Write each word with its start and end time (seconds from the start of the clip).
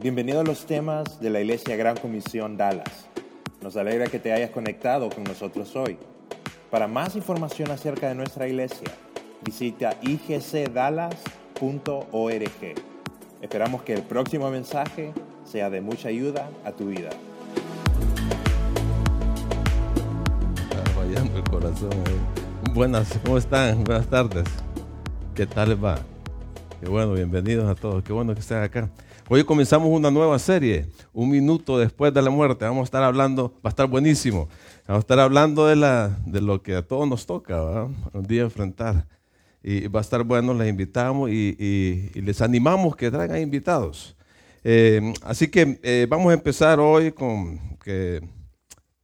Bienvenido 0.00 0.40
a 0.40 0.44
los 0.44 0.66
temas 0.66 1.20
de 1.20 1.30
la 1.30 1.40
Iglesia 1.40 1.76
Gran 1.76 1.96
Comisión 1.96 2.56
Dallas. 2.56 3.06
Nos 3.62 3.76
alegra 3.76 4.06
que 4.06 4.18
te 4.18 4.32
hayas 4.32 4.50
conectado 4.50 5.08
con 5.08 5.24
nosotros 5.24 5.74
hoy. 5.76 5.96
Para 6.70 6.88
más 6.88 7.16
información 7.16 7.70
acerca 7.70 8.08
de 8.08 8.14
nuestra 8.14 8.48
iglesia, 8.48 8.88
visita 9.44 9.96
igcdallas.org. 10.02 11.14
Esperamos 13.40 13.82
que 13.82 13.94
el 13.94 14.02
próximo 14.02 14.50
mensaje 14.50 15.12
sea 15.44 15.70
de 15.70 15.80
mucha 15.80 16.08
ayuda 16.08 16.50
a 16.64 16.72
tu 16.72 16.86
vida. 16.86 17.10
Fallando 20.94 21.38
el 21.38 21.44
corazón. 21.44 21.92
eh. 21.92 22.72
Buenas, 22.74 23.16
¿cómo 23.24 23.38
están? 23.38 23.84
Buenas 23.84 24.08
tardes. 24.08 24.44
¿Qué 25.34 25.46
tal 25.46 25.82
va? 25.82 25.98
Qué 26.80 26.88
bueno, 26.88 27.12
bienvenidos 27.12 27.70
a 27.70 27.74
todos. 27.74 28.02
Qué 28.02 28.12
bueno 28.12 28.34
que 28.34 28.40
estén 28.40 28.58
acá. 28.62 28.90
Hoy 29.26 29.42
comenzamos 29.42 29.88
una 29.88 30.10
nueva 30.10 30.38
serie, 30.38 30.86
un 31.14 31.30
minuto 31.30 31.78
después 31.78 32.12
de 32.12 32.20
la 32.20 32.28
muerte. 32.28 32.66
Vamos 32.66 32.82
a 32.82 32.84
estar 32.84 33.02
hablando, 33.02 33.54
va 33.54 33.60
a 33.64 33.68
estar 33.70 33.86
buenísimo. 33.86 34.50
Vamos 34.86 34.98
a 34.98 35.04
estar 35.04 35.18
hablando 35.18 35.66
de, 35.66 35.76
la, 35.76 36.18
de 36.26 36.42
lo 36.42 36.62
que 36.62 36.74
a 36.74 36.86
todos 36.86 37.08
nos 37.08 37.24
toca. 37.24 37.84
Un 38.12 38.26
día 38.26 38.42
enfrentar. 38.42 39.06
Y 39.62 39.86
va 39.88 40.00
a 40.00 40.02
estar 40.02 40.22
bueno, 40.24 40.52
les 40.52 40.68
invitamos 40.68 41.30
y, 41.30 42.10
les 42.14 42.42
animamos 42.42 42.96
que 42.96 43.10
traigan 43.10 43.40
invitados. 43.40 44.14
Eh, 44.62 45.14
así 45.22 45.48
que 45.48 45.80
eh, 45.82 46.06
vamos 46.06 46.30
a 46.30 46.34
empezar 46.34 46.78
hoy 46.78 47.10
con 47.10 47.78
que 47.78 48.20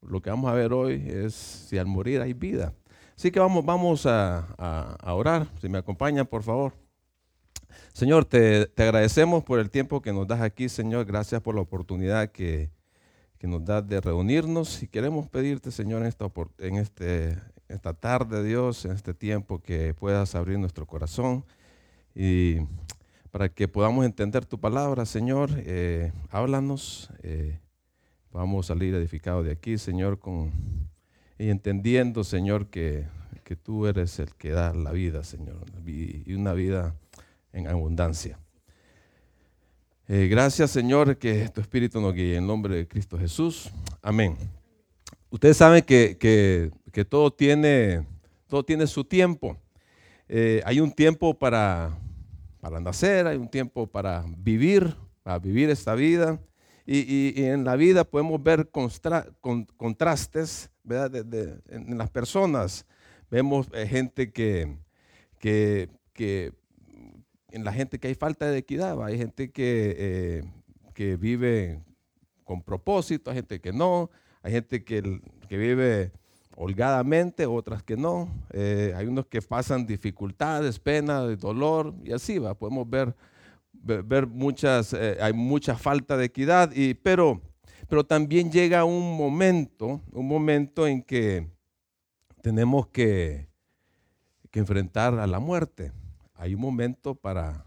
lo 0.03 0.21
que 0.21 0.29
vamos 0.29 0.51
a 0.51 0.55
ver 0.55 0.75
hoy 0.75 1.03
es 1.07 1.33
si 1.35 1.79
al 1.79 1.87
morir 1.87 2.21
hay 2.21 2.35
vida. 2.35 2.75
Así 3.17 3.31
que 3.31 3.41
vamos, 3.41 3.65
vamos 3.65 4.05
a 4.05 4.99
orar. 5.03 5.47
Si 5.63 5.69
me 5.71 5.79
acompañan, 5.79 6.27
por 6.27 6.43
favor. 6.43 6.80
Señor, 7.93 8.25
te, 8.25 8.67
te 8.67 8.83
agradecemos 8.85 9.45
por 9.45 9.59
el 9.59 9.71
tiempo 9.71 10.01
que 10.01 10.13
nos 10.13 10.27
das 10.27 10.41
aquí, 10.41 10.69
Señor. 10.69 11.05
Gracias 11.05 11.43
por 11.43 11.55
la 11.55 11.61
oportunidad 11.61 12.31
que, 12.31 12.71
que 13.39 13.47
nos 13.47 13.65
das 13.65 13.87
de 13.87 14.01
reunirnos. 14.01 14.83
Y 14.83 14.89
queremos 14.89 15.29
pedirte, 15.29 15.71
Señor, 15.71 16.03
en 16.03 16.09
esta, 16.09 16.31
en 16.59 16.77
este, 16.77 17.39
esta 17.69 17.93
tarde, 17.95 18.43
Dios, 18.45 18.85
en 18.85 18.93
este 18.93 19.13
tiempo, 19.15 19.61
que 19.61 19.95
puedas 19.95 20.35
abrir 20.35 20.59
nuestro 20.59 20.87
corazón 20.87 21.45
y 22.15 22.59
para 23.31 23.49
que 23.49 23.69
podamos 23.69 24.05
entender 24.07 24.45
tu 24.47 24.59
palabra, 24.59 25.07
Señor. 25.07 25.51
eh, 25.57 26.13
háblanos. 26.31 27.11
eh, 27.23 27.59
Vamos 28.33 28.67
a 28.67 28.75
salir 28.75 28.95
edificados 28.95 29.45
de 29.45 29.51
aquí, 29.51 29.77
Señor, 29.77 30.21
con, 30.21 30.53
y 31.37 31.49
entendiendo, 31.51 32.23
Señor, 32.23 32.69
que, 32.69 33.07
que 33.43 33.57
tú 33.57 33.87
eres 33.89 34.21
el 34.21 34.35
que 34.37 34.51
da 34.51 34.73
la 34.73 34.93
vida, 34.93 35.25
Señor, 35.25 35.65
y 35.85 36.33
una 36.35 36.53
vida 36.53 36.95
en 37.53 37.67
abundancia. 37.67 38.39
Eh, 40.09 40.27
gracias, 40.29 40.71
Señor, 40.73 41.17
que 41.19 41.49
tu 41.51 41.61
Espíritu 41.61 42.01
nos 42.01 42.13
guíe 42.15 42.37
en 42.37 42.47
nombre 42.47 42.75
de 42.77 42.89
Cristo 42.89 43.17
Jesús. 43.19 43.71
Amén. 44.03 44.37
Ustedes 45.31 45.57
saben 45.57 45.83
que, 45.85 46.17
que- 46.19 46.71
todo, 47.05 47.31
tiene, 47.33 48.05
todo 48.49 48.65
tiene 48.65 48.87
su 48.89 49.05
tiempo. 49.05 49.57
Eh, 50.29 50.61
hay 50.65 50.81
un 50.81 50.91
tiempo 50.91 51.33
para, 51.35 51.97
para 52.61 52.81
nacer, 52.81 53.27
hay 53.29 53.37
un 53.37 53.49
tiempo 53.49 53.87
para 53.87 54.25
vivir, 54.39 54.97
para 55.23 55.39
vivir 55.39 55.71
esta 55.71 55.95
vida. 55.95 56.41
Y, 56.85 56.99
y- 57.39 57.45
en 57.45 57.63
la 57.65 57.77
vida 57.77 58.03
podemos 58.03 58.43
ver 58.43 58.69
constra- 58.71 59.33
con- 59.41 59.65
contrastes 59.77 60.71
¿verdad? 60.83 61.25
en, 61.69 61.97
las 61.97 62.11
personas. 62.11 62.85
Vemos 63.31 63.69
eh, 63.73 63.87
gente 63.87 64.33
que, 64.33 64.77
que- 65.39 65.89
en 67.53 67.65
la 67.65 67.73
gente 67.73 67.99
que 67.99 68.09
hay 68.09 68.15
falta 68.15 68.47
de 68.47 68.59
equidad, 68.59 69.03
hay 69.05 69.19
gente 69.19 69.51
que, 69.51 69.95
eh, 69.99 70.45
que 70.95 71.17
vive 71.17 71.83
con 72.45 72.63
propósito, 72.63 73.31
hay 73.31 73.37
gente 73.37 73.61
que 73.61 73.73
no, 73.73 74.11
hay 74.43 74.53
gente 74.53 74.85
que, 74.85 75.21
que 75.49 75.57
vive 75.57 76.13
holgadamente, 76.57 77.47
otras 77.47 77.83
que 77.83 77.97
no. 77.97 78.29
Eh, 78.53 78.93
hay 78.95 79.07
unos 79.07 79.27
que 79.27 79.41
pasan 79.41 79.87
dificultades, 79.87 80.79
penas, 80.79 81.39
dolor 81.39 81.95
y 82.05 82.13
así 82.13 82.39
va. 82.39 82.55
Podemos 82.55 82.89
ver, 82.89 83.15
ver, 83.73 84.03
ver 84.03 84.27
muchas, 84.27 84.93
eh, 84.93 85.17
hay 85.21 85.33
mucha 85.33 85.77
falta 85.77 86.17
de 86.17 86.27
equidad, 86.27 86.71
y, 86.75 86.95
pero, 86.95 87.41
pero 87.89 88.05
también 88.05 88.51
llega 88.51 88.85
un 88.85 89.17
momento, 89.17 90.01
un 90.13 90.29
momento 90.29 90.87
en 90.87 91.03
que 91.03 91.49
tenemos 92.43 92.89
que, 92.89 93.49
que 94.51 94.59
enfrentar 94.59 95.19
a 95.19 95.27
la 95.27 95.41
muerte. 95.41 95.93
Hay 96.41 96.55
un 96.55 96.63
momento 96.63 97.15
para, 97.15 97.67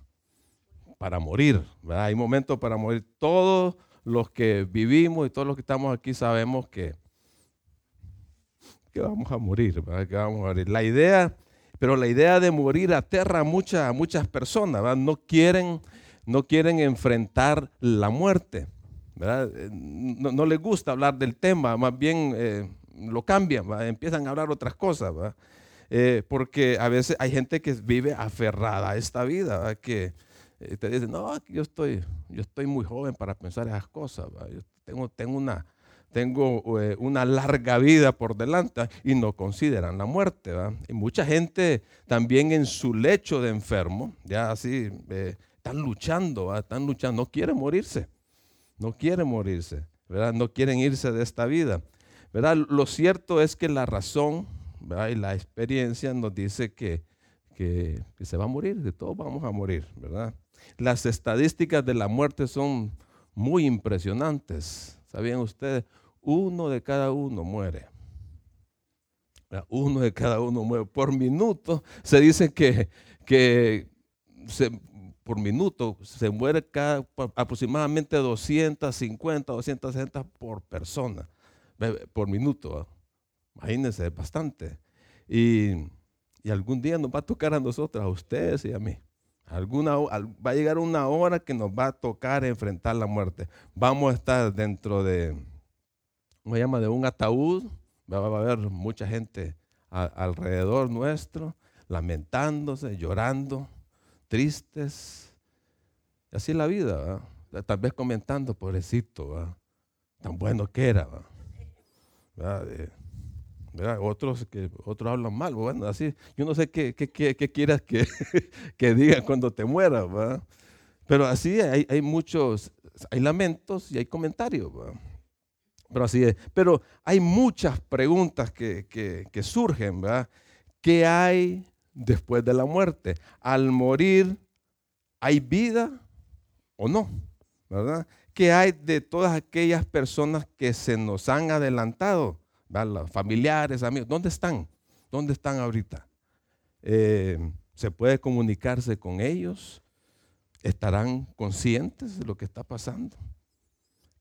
para 0.97 1.19
morir. 1.19 1.63
Hay 1.89 2.13
un 2.13 2.19
momento 2.19 2.59
para 2.59 2.75
morir. 2.75 3.05
Todos 3.19 3.75
los 4.03 4.31
que 4.31 4.67
vivimos 4.67 5.27
y 5.27 5.29
todos 5.29 5.45
los 5.45 5.55
que 5.55 5.61
estamos 5.61 5.95
aquí 5.95 6.15
sabemos 6.15 6.67
que, 6.69 6.95
que 8.91 8.99
vamos 8.99 9.31
a 9.31 9.37
morir. 9.37 9.75
Que 10.09 10.15
vamos 10.15 10.39
a 10.39 10.43
morir. 10.45 10.69
La 10.69 10.81
idea, 10.81 11.37
pero 11.77 11.95
la 11.95 12.07
idea 12.07 12.39
de 12.39 12.49
morir 12.49 12.95
aterra 12.95 13.41
a, 13.41 13.43
muchas 13.43 13.93
muchas 13.93 14.27
personas. 14.27 14.97
No 14.97 15.17
quieren, 15.17 15.79
no 16.25 16.47
quieren 16.47 16.79
enfrentar 16.79 17.69
la 17.79 18.09
muerte, 18.09 18.65
No, 19.15 20.45
les 20.47 20.59
gusta 20.59 20.93
hablar 20.93 21.19
del 21.19 21.35
tema, 21.35 21.77
más 21.77 21.95
bien 21.95 22.33
eh, 22.35 22.67
lo 22.97 23.21
cambian, 23.21 23.65
empiezan 23.83 24.25
a 24.25 24.31
hablar 24.31 24.49
otras 24.49 24.73
cosas. 24.73 25.13
Eh, 25.95 26.23
porque 26.27 26.77
a 26.79 26.89
veces 26.89 27.15
hay 27.19 27.29
gente 27.29 27.61
que 27.61 27.73
vive 27.73 28.15
aferrada 28.15 28.89
a 28.89 28.97
esta 28.97 29.23
vida, 29.25 29.59
¿verdad? 29.59 29.77
que 29.77 30.15
eh, 30.59 30.75
te 30.75 30.89
dicen, 30.89 31.11
no, 31.11 31.37
yo 31.47 31.61
estoy, 31.61 32.03
yo 32.29 32.41
estoy 32.41 32.65
muy 32.65 32.83
joven 32.83 33.13
para 33.13 33.35
pensar 33.35 33.67
esas 33.67 33.87
cosas, 33.89 34.25
yo 34.51 34.61
tengo, 34.85 35.07
tengo, 35.09 35.37
una, 35.37 35.67
tengo 36.11 36.81
eh, 36.81 36.95
una 36.97 37.25
larga 37.25 37.77
vida 37.77 38.11
por 38.11 38.35
delante 38.35 38.89
y 39.03 39.13
no 39.13 39.33
consideran 39.33 39.99
la 39.99 40.05
muerte. 40.05 40.49
¿verdad? 40.49 40.73
Y 40.87 40.93
mucha 40.93 41.27
gente 41.27 41.83
también 42.07 42.51
en 42.51 42.65
su 42.65 42.95
lecho 42.95 43.39
de 43.39 43.49
enfermo, 43.49 44.15
ya 44.23 44.49
así, 44.49 44.89
están 45.11 45.77
luchando, 45.77 46.57
están 46.57 46.87
luchando, 46.87 47.21
no 47.21 47.29
quieren 47.29 47.55
morirse, 47.55 48.07
no 48.79 48.97
quieren 48.97 49.27
morirse, 49.27 49.85
¿verdad? 50.09 50.33
no 50.33 50.51
quieren 50.51 50.79
irse 50.79 51.11
de 51.11 51.21
esta 51.21 51.45
vida. 51.45 51.83
¿verdad? 52.33 52.57
Lo 52.57 52.87
cierto 52.87 53.43
es 53.43 53.55
que 53.55 53.69
la 53.69 53.85
razón 53.85 54.47
y 54.83 55.15
la 55.15 55.33
experiencia 55.33 56.13
nos 56.13 56.33
dice 56.33 56.73
que, 56.73 57.03
que, 57.55 58.03
que 58.15 58.25
se 58.25 58.37
va 58.37 58.45
a 58.45 58.47
morir, 58.47 58.81
de 58.81 58.91
todos 58.91 59.15
vamos 59.15 59.43
a 59.43 59.51
morir, 59.51 59.87
¿verdad? 59.95 60.33
Las 60.77 61.05
estadísticas 61.05 61.85
de 61.85 61.93
la 61.93 62.07
muerte 62.07 62.47
son 62.47 62.91
muy 63.35 63.65
impresionantes. 63.65 64.99
¿Sabían 65.07 65.39
ustedes? 65.39 65.85
Uno 66.21 66.69
de 66.69 66.81
cada 66.81 67.11
uno 67.11 67.43
muere. 67.43 67.87
Uno 69.67 69.99
de 69.99 70.13
cada 70.13 70.39
uno 70.39 70.63
muere. 70.63 70.85
Por 70.85 71.15
minuto 71.15 71.83
se 72.03 72.19
dice 72.19 72.51
que, 72.53 72.89
que 73.25 73.87
por 75.23 75.39
minuto 75.39 75.97
se 76.01 76.29
muere 76.29 76.65
cada, 76.65 77.07
aproximadamente 77.35 78.17
250, 78.17 79.53
260 79.53 80.23
por 80.23 80.61
persona, 80.61 81.29
por 82.13 82.27
minuto. 82.27 82.87
Imagínense, 83.55 84.09
bastante. 84.09 84.79
Y, 85.27 85.71
y 86.43 86.49
algún 86.51 86.81
día 86.81 86.97
nos 86.97 87.11
va 87.11 87.19
a 87.19 87.25
tocar 87.25 87.53
a 87.53 87.59
nosotros, 87.59 88.03
a 88.03 88.07
ustedes 88.07 88.65
y 88.65 88.73
a 88.73 88.79
mí. 88.79 88.97
Alguna, 89.45 89.97
va 89.97 90.51
a 90.51 90.53
llegar 90.55 90.77
una 90.77 91.07
hora 91.07 91.39
que 91.39 91.53
nos 91.53 91.69
va 91.69 91.87
a 91.87 91.91
tocar 91.91 92.43
enfrentar 92.43 92.95
la 92.95 93.05
muerte. 93.05 93.47
Vamos 93.75 94.11
a 94.11 94.15
estar 94.15 94.53
dentro 94.53 95.03
de, 95.03 95.35
¿cómo 96.41 96.55
se 96.55 96.61
llama? 96.61 96.79
De 96.79 96.87
un 96.87 97.05
ataúd. 97.05 97.65
Va, 98.11 98.17
a 98.17 98.39
haber 98.39 98.57
mucha 98.57 99.07
gente 99.07 99.55
alrededor 99.89 100.89
nuestro, 100.89 101.55
lamentándose, 101.87 102.97
llorando, 102.97 103.67
tristes. 104.27 105.33
Así 106.31 106.51
es 106.51 106.57
la 106.57 106.67
vida, 106.67 107.21
¿verdad? 107.51 107.65
Tal 107.65 107.77
vez 107.77 107.93
comentando, 107.93 108.55
pobrecito, 108.55 109.29
¿verdad? 109.29 109.55
tan 110.19 110.37
bueno 110.37 110.67
que 110.67 110.89
era. 110.89 111.07
¿verdad? 112.35 112.89
Otros 114.01 114.45
que 114.49 114.69
otros 114.85 115.11
hablan 115.11 115.33
mal, 115.33 115.55
bueno, 115.55 115.85
así, 115.87 116.13
yo 116.37 116.45
no 116.45 116.53
sé 116.53 116.69
qué, 116.69 116.93
qué, 116.93 117.09
qué- 117.11 117.35
qué 117.35 117.51
quieras 117.51 117.81
que, 117.81 118.05
que 118.77 118.93
digan 118.93 119.23
cuando 119.25 119.51
te 119.51 119.65
mueras, 119.65 120.11
¿verdad? 120.11 120.43
Pero 121.07 121.25
así 121.25 121.59
hay, 121.61 121.85
hay 121.89 122.01
muchos, 122.01 122.71
hay 123.11 123.19
lamentos 123.19 123.91
y 123.91 123.97
hay 123.97 124.05
comentarios, 124.05 124.73
¿verdad? 124.73 124.93
Pero 125.91 126.05
así 126.05 126.23
es. 126.23 126.35
Pero 126.53 126.81
hay 127.03 127.19
muchas 127.19 127.79
preguntas 127.81 128.51
que, 128.51 128.87
que- 128.87 129.25
que 129.31 129.43
surgen, 129.43 130.01
¿verdad? 130.01 130.29
¿Qué 130.81 131.05
hay 131.05 131.65
después 131.93 132.43
de 132.45 132.53
la 132.53 132.65
muerte? 132.65 133.15
Al 133.39 133.71
morir, 133.71 134.37
¿hay 135.19 135.39
vida 135.39 136.01
o 136.75 136.87
no? 136.87 137.09
¿Verdad? 137.69 138.07
¿Qué 138.33 138.51
hay 138.51 138.71
de 138.71 139.01
todas 139.01 139.33
aquellas 139.33 139.85
personas 139.85 140.47
que 140.57 140.73
se 140.73 140.97
nos 140.97 141.29
han 141.29 141.51
adelantado? 141.51 142.39
Familiares, 143.11 143.83
amigos, 143.83 144.07
¿dónde 144.07 144.29
están? 144.29 144.67
¿Dónde 145.11 145.33
están 145.33 145.59
ahorita? 145.59 146.07
Eh, 146.81 147.37
¿Se 147.73 147.91
puede 147.91 148.19
comunicarse 148.19 148.97
con 148.97 149.21
ellos? 149.21 149.81
¿Estarán 150.61 151.25
conscientes 151.35 152.19
de 152.19 152.25
lo 152.25 152.35
que 152.35 152.45
está 152.45 152.63
pasando? 152.63 153.17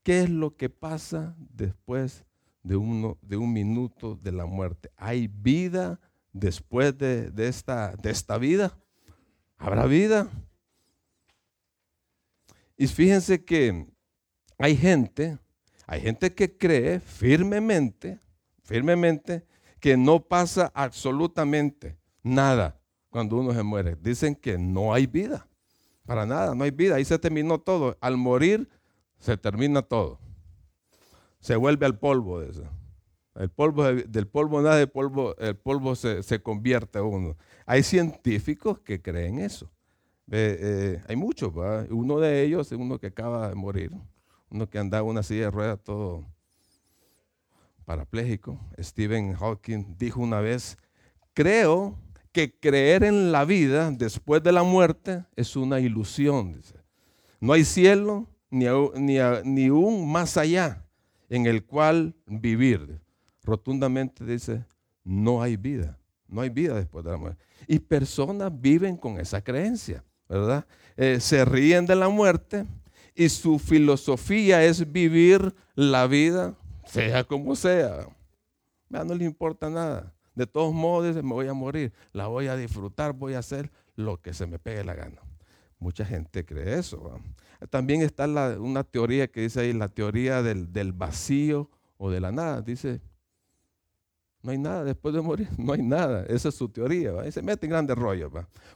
¿Qué 0.03 0.23
es 0.23 0.31
lo 0.31 0.57
que 0.57 0.69
pasa 0.69 1.35
después 1.39 2.25
de, 2.63 2.77
uno, 2.77 3.19
de 3.23 3.37
un 3.37 3.53
minuto 3.53 4.17
de 4.17 4.33
la 4.33 4.47
muerte? 4.47 4.91
¿Hay 4.97 5.29
vida 5.29 6.01
después 6.33 6.97
de, 6.99 7.33
esta, 7.37 7.95
de 7.97 8.11
esta 8.11 8.39
vida? 8.39 8.77
¿Habrá 9.59 9.87
vida? 9.87 10.29
Y 12.77 12.87
fíjense 12.89 13.45
que 13.45 13.87
hay 14.59 14.77
gente, 14.77 15.39
hay 15.87 16.01
gente 16.01 16.35
que 16.35 16.57
cree 16.57 16.99
firmemente, 16.99 18.21
firmemente, 18.73 19.45
que 19.81 19.99
no 19.99 20.21
pasa 20.21 20.73
absolutamente 20.75 21.99
nada 22.23 22.81
cuando 23.11 23.37
uno 23.37 23.53
se 23.53 23.63
muere. 23.63 23.97
Dicen 24.01 24.35
que 24.35 24.57
no 24.57 24.95
hay 24.95 25.07
vida, 25.07 25.47
para 26.07 26.25
nada, 26.25 26.55
no 26.55 26.65
hay 26.65 26.71
vida. 26.71 26.95
Ahí 26.95 27.05
se 27.05 27.19
terminó 27.19 27.59
todo. 27.59 27.99
Al 28.01 28.17
morir 28.17 28.71
se 29.19 29.37
termina 29.37 29.83
todo. 29.83 30.19
Se 31.41 31.55
vuelve 31.57 31.85
al 31.85 31.99
polvo 31.99 32.41
eso. 32.41 32.63
El 33.35 33.51
polvo, 33.51 33.85
del 33.85 34.27
polvo 34.27 34.63
nada, 34.63 34.77
de 34.77 34.87
polvo, 34.87 35.37
el 35.37 35.57
polvo 35.57 35.95
se, 35.95 36.23
se 36.23 36.43
convierte 36.43 36.99
a 36.99 37.03
uno. 37.03 37.37
Hay 37.67 37.83
científicos 37.83 38.79
que 38.81 39.03
creen 39.03 39.39
eso. 39.39 39.71
Eh, 40.31 41.03
hay 41.09 41.17
muchos, 41.17 41.53
uno 41.91 42.19
de 42.21 42.43
ellos 42.43 42.73
es 42.73 42.79
uno 42.79 42.99
que 42.99 43.09
acaba 43.09 43.51
de 43.51 43.55
morir, 43.55 43.91
uno 44.49 44.71
que 44.71 44.79
andaba 44.79 45.05
en 45.05 45.11
una 45.11 45.23
silla 45.23 45.45
de 45.47 45.51
ruedas 45.51 45.81
todo 45.83 46.25
parapléjico. 47.85 48.59
Stephen 48.79 49.35
Hawking 49.35 49.97
dijo 49.99 50.21
una 50.21 50.41
vez, 50.41 50.77
creo 51.35 51.99
que 52.33 52.59
creer 52.59 53.05
en 53.05 53.33
la 53.33 53.45
vida 53.45 53.91
después 53.91 54.43
de 54.43 54.53
la 54.53 54.63
muerte 54.63 55.25
es 55.37 55.57
una 55.57 55.81
ilusión. 55.81 56.61
No 57.41 57.53
hay 57.53 57.65
cielo 57.65 58.29
ni, 58.51 58.67
ni, 58.95 59.19
ni 59.45 59.71
un 59.71 60.11
más 60.11 60.37
allá 60.37 60.85
en 61.29 61.47
el 61.47 61.65
cual 61.65 62.15
vivir. 62.27 63.01
Rotundamente 63.43 64.25
dice, 64.25 64.65
no 65.05 65.43
hay 65.43 65.57
vida, 65.57 65.99
no 66.29 66.41
hay 66.41 66.51
vida 66.51 66.75
después 66.75 67.05
de 67.05 67.11
la 67.11 67.17
muerte. 67.17 67.45
Y 67.67 67.79
personas 67.79 68.51
viven 68.55 68.97
con 68.97 69.19
esa 69.19 69.43
creencia. 69.43 70.05
¿verdad? 70.29 70.67
Eh, 70.97 71.21
se 71.21 71.45
ríen 71.45 71.85
de 71.85 71.95
la 71.95 72.09
muerte 72.09 72.65
y 73.15 73.29
su 73.29 73.59
filosofía 73.59 74.65
es 74.65 74.91
vivir 74.91 75.55
la 75.75 76.07
vida, 76.07 76.57
sea 76.93 77.25
como 77.25 77.57
sea. 77.57 78.07
no 78.89 79.15
le 79.15 79.25
importa 79.25 79.71
nada. 79.71 80.15
De 80.35 80.47
todos 80.47 80.73
modos, 80.73 81.15
me 81.17 81.33
voy 81.33 81.49
a 81.49 81.55
morir, 81.55 81.93
la 82.13 82.27
voy 82.27 82.47
a 82.47 82.57
disfrutar, 82.57 83.13
voy 83.13 83.35
a 83.35 83.39
hacer 83.39 83.71
lo 83.97 84.21
que 84.21 84.33
se 84.33 84.47
me 84.47 84.59
pegue 84.59 84.85
la 84.85 84.95
gana. 84.95 85.21
Mucha 85.79 86.05
gente 86.05 86.45
cree 86.45 86.79
eso. 86.79 87.19
También 87.71 88.03
está 88.03 88.27
una 88.59 88.85
teoría 88.85 89.27
que 89.29 89.43
dice 89.43 89.61
ahí, 89.61 89.73
la 89.73 89.89
teoría 89.89 90.43
del, 90.43 90.73
del 90.73 90.93
vacío 90.93 91.71
o 91.97 92.11
de 92.11 92.21
la 92.21 92.33
nada. 92.33 92.63
Dice, 92.63 93.01
no 94.43 94.51
hay 94.51 94.59
nada 94.59 94.85
después 94.85 95.15
de 95.15 95.21
morir, 95.21 95.49
no 95.59 95.73
hay 95.73 95.83
nada. 95.83 96.25
Esa 96.29 96.51
es 96.51 96.55
su 96.55 96.69
teoría. 96.69 97.27
Y 97.27 97.33
se 97.33 97.43
mete 97.43 97.67
en 97.67 97.71
grandes 97.71 97.97
rollos. 97.97 98.33